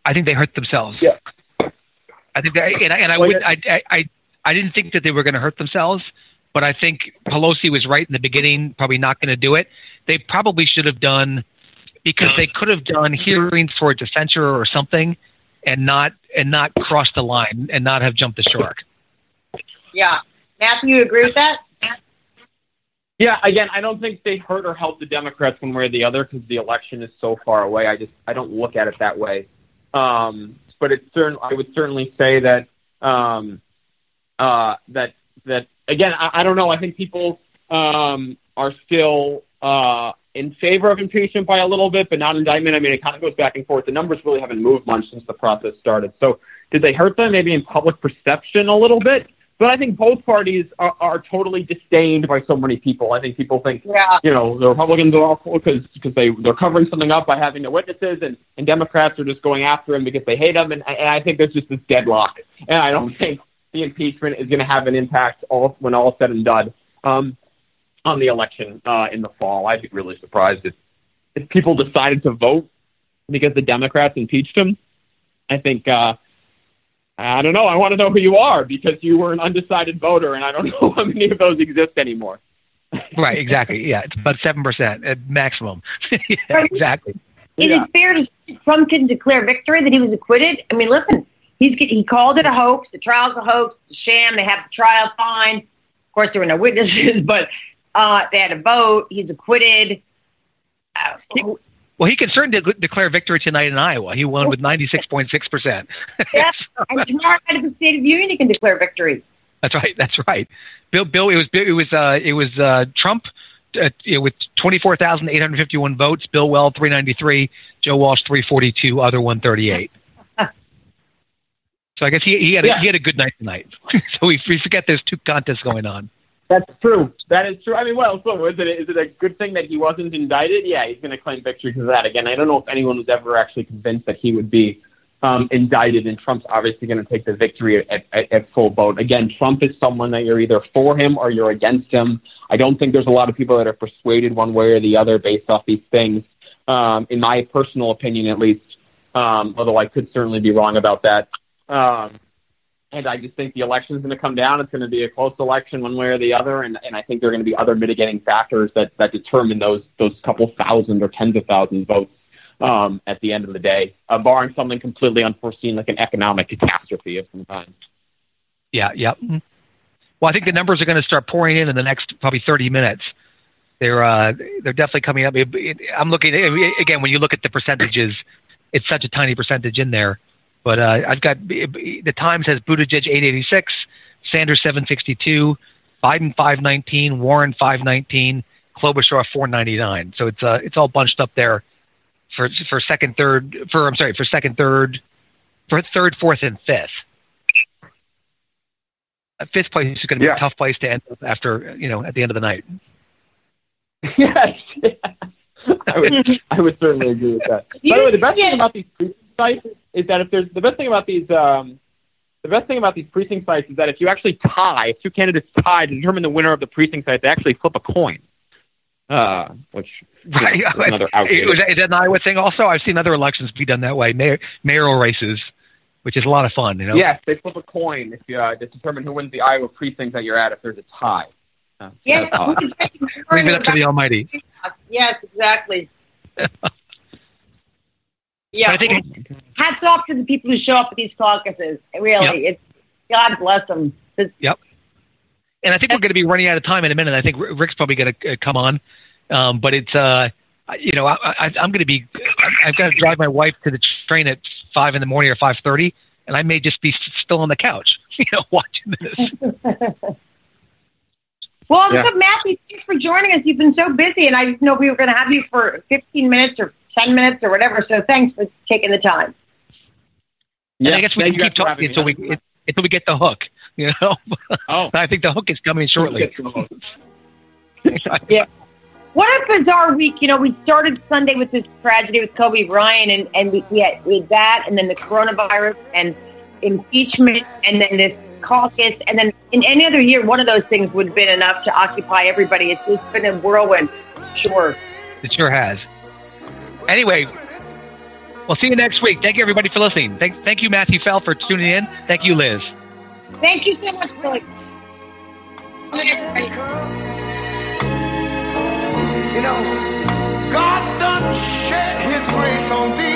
[0.05, 0.99] I think they hurt themselves.
[1.01, 1.18] Yeah.
[1.61, 4.09] I think that, and I, and I would, I, I,
[4.45, 6.05] I didn't think that they were going to hurt themselves,
[6.53, 9.68] but I think Pelosi was right in the beginning, probably not going to do it.
[10.07, 11.45] They probably should have done,
[12.05, 15.16] because they could have done hearings for a censure or something,
[15.64, 18.84] and not and not crossed the line and not have jumped the shark.
[19.93, 20.20] Yeah,
[20.61, 21.61] Matthew, you agree with that?
[23.18, 26.05] Yeah, again, I don't think they hurt or help the Democrats one way or the
[26.05, 27.89] other because the election is so far away.
[27.89, 29.49] I just I don't look at it that way.
[29.95, 31.39] Um, but it's certain.
[31.43, 32.68] I would certainly say that
[33.01, 33.61] um,
[34.39, 35.14] uh, that
[35.45, 36.14] that again.
[36.14, 36.70] I, I don't know.
[36.70, 42.11] I think people um, are still uh, in favor of impeachment by a little bit,
[42.11, 42.76] but not indictment.
[42.76, 43.87] I mean, it kind of goes back and forth.
[43.87, 46.12] The numbers really haven't moved much since the process started.
[46.20, 47.32] So, did they hurt them?
[47.32, 49.28] Maybe in public perception a little bit.
[49.59, 53.15] But I think both parties are, are totally disdained by so many people.
[53.15, 54.19] I think people think, yeah.
[54.23, 57.63] you know, the Republicans are cool because because they they're covering something up by having
[57.63, 60.73] the witnesses, and and Democrats are just going after him because they hate him.
[60.73, 62.39] And, and I think there's just this deadlock,
[62.69, 63.41] and I don't think
[63.73, 67.39] the impeachment is going to have an impact all when all said and done um,
[68.05, 69.69] on the election uh, in the fall.
[69.69, 70.75] I'd be really surprised if
[71.35, 72.69] if people decided to vote
[73.31, 74.77] because the Democrats impeached him.
[75.49, 75.89] I think.
[75.89, 76.17] Uh,
[77.19, 77.67] I don't know.
[77.67, 80.53] I want to know who you are because you were an undecided voter, and I
[80.53, 82.41] don't know how many of those exist anymore.
[83.17, 83.87] right, exactly.
[83.87, 85.83] Yeah, it's about seven percent at maximum.
[86.11, 87.12] yeah, exactly.
[87.57, 87.85] Is Yeah.
[87.85, 88.29] it fair to
[88.64, 90.62] Trump can declare victory that he was acquitted?
[90.71, 91.27] I mean, listen,
[91.59, 92.89] he's he called it a hoax.
[92.93, 94.37] The trial's a hoax, it's a sham.
[94.37, 95.57] They have the trial fine.
[95.59, 97.49] Of course, there were no witnesses, but
[97.95, 99.07] uh, they had a vote.
[99.11, 100.03] He's acquitted.
[100.95, 101.17] Uh,
[101.99, 104.14] Well, he can certainly de- declare victory tonight in Iowa.
[104.14, 105.88] He won with ninety six point six percent.
[106.34, 106.53] yeah,
[106.90, 109.24] and tomorrow at the State of the Union, he can declare victory.
[109.62, 109.97] That's right.
[109.97, 110.47] That's right.
[110.90, 113.26] Bill, Bill, it was it was uh, it was uh, Trump
[113.80, 113.88] uh,
[114.20, 116.26] with twenty four thousand eight hundred fifty one votes.
[116.26, 117.51] Bill Weld three ninety three.
[117.80, 119.01] Joe Walsh three forty two.
[119.01, 119.90] Other one thirty eight.
[121.99, 122.80] So I guess he, he had a, Yeah.
[122.80, 123.68] he had a good night tonight.
[123.92, 126.11] so we, we forget there's two contests going on.
[126.49, 127.12] That's true.
[127.28, 127.74] That is true.
[127.74, 130.64] I mean, well, so is it is it a good thing that he wasn't indicted?
[130.64, 132.07] Yeah, he's going to claim victory because of that.
[132.07, 134.82] Again, I don't know if anyone was ever actually convinced that he would be
[135.22, 139.01] um, indicted, and Trump's obviously going to take the victory at, at, at full vote.
[139.01, 142.20] Again, Trump is someone that you're either for him or you're against him.
[142.49, 144.97] I don't think there's a lot of people that are persuaded one way or the
[144.97, 146.24] other based off these things.
[146.68, 148.64] Um, in my personal opinion, at least,
[149.14, 151.28] um, although I could certainly be wrong about that.
[151.68, 152.20] Um,
[152.97, 154.59] and I just think the election is going to come down.
[154.59, 157.03] It's going to be a close election one way or the other, and, and I
[157.03, 160.49] think there are going to be other mitigating factors that, that determine those those couple
[160.59, 162.12] thousand or tens of thousands votes
[162.62, 166.49] um, at the end of the day, uh, barring something completely unforeseen like an economic
[166.49, 167.74] catastrophe of some kind.
[168.72, 169.12] Yeah, yeah.
[169.22, 169.42] Mhm.
[170.20, 172.42] Well, I think the numbers are going to start pouring in in the next probably
[172.47, 173.03] 30 minutes.
[173.78, 174.32] They're uh,
[174.62, 175.34] they're definitely coming up.
[175.94, 176.34] I'm looking
[176.80, 178.16] again when you look at the percentages,
[178.72, 180.18] it's such a tiny percentage in there.
[180.67, 183.73] But uh, I've got the Times has Buttigieg 886,
[184.33, 185.57] Sanders 762,
[186.03, 188.43] Biden 519, Warren 519,
[188.77, 190.14] Klobuchar 499.
[190.17, 191.62] So it's uh, it's all bunched up there
[192.35, 195.01] for for second, third, for I'm sorry, for second, third,
[195.69, 196.91] for third, fourth, and fifth.
[199.39, 201.89] Uh, Fifth place is going to be a tough place to end up after you
[201.89, 202.64] know at the end of the night.
[204.19, 204.61] yes,
[205.87, 207.69] I would I would certainly agree with that.
[207.69, 210.61] By the way, the best thing about these precinct sites is that if there's the
[210.61, 211.80] best thing about these um,
[212.42, 215.11] the best thing about these precinct sites is that if you actually tie, if two
[215.11, 218.18] candidates tie to determine the winner of the precinct site, they actually flip a coin.
[219.09, 219.88] Uh, which
[220.24, 220.57] you know, Right.
[220.57, 221.59] is another Is outdated.
[221.59, 222.66] that, is that an Iowa thing also?
[222.66, 225.40] I've seen other elections be done that way, mayor, mayoral races,
[226.03, 226.78] which is a lot of fun.
[226.80, 226.94] You know.
[226.97, 230.12] Yes, they flip a coin if you uh, to determine who wins the Iowa precinct
[230.14, 231.24] that you're at if there's a tie.
[231.80, 232.55] Uh, Yes, uh,
[233.32, 234.28] Leave it up to the Almighty.
[234.90, 235.88] Yes, exactly.
[238.57, 238.73] But Yeah.
[238.73, 241.79] I think Hats off to the people who show up at these caucuses.
[241.99, 242.61] Really, it's
[243.11, 243.93] God bless them.
[244.17, 244.59] It's- Yep.
[245.63, 247.13] And I think we're going to be running out of time in a minute.
[247.15, 248.81] I think Rick's probably going to uh, come on,
[249.31, 250.29] um, but it's uh,
[250.79, 253.55] you know I, I, I'm going to be I- I've got to drive my wife
[253.65, 254.39] to the train at
[254.73, 255.93] five in the morning or five thirty,
[256.27, 259.77] and I may just be still on the couch, you know, watching this.
[261.69, 262.09] Well, Yeah.
[262.15, 263.41] Matthew, thanks for joining us.
[263.45, 265.83] You've been so busy, and I didn't know we were going to have you for
[265.89, 267.84] 15 minutes or 10 minutes or whatever.
[267.88, 269.34] So thanks for taking the time.
[270.80, 272.14] and I guess we can keep talking until me.
[272.18, 272.38] we
[272.68, 273.44] until we get the hook.
[273.78, 274.16] You know.
[274.70, 274.88] Oh.
[274.94, 276.34] I think the hook is coming shortly.
[278.30, 278.47] yeah.
[279.12, 280.22] What a bizarre week.
[280.22, 283.80] You know, we started Sunday with this tragedy with Kobe Bryant, and, and we, we,
[283.80, 286.16] had, we had that, and then the coronavirus, and
[286.62, 290.90] impeachment, and then this caucus, and then in any other year, one of those things
[290.92, 292.70] would have been enough to occupy everybody.
[292.70, 293.90] It's just been a whirlwind,
[294.36, 294.74] sure.
[295.22, 295.78] It sure has.
[296.89, 297.26] Anyway,
[298.47, 299.20] we'll see you next week.
[299.22, 300.18] Thank you, everybody, for listening.
[300.18, 301.87] Thank, thank you, Matthew Fell, for tuning in.
[302.07, 302.62] Thank you, Liz.
[303.41, 304.43] Thank you so much, Billy.
[309.34, 313.16] You know, God done shed his grace on thee.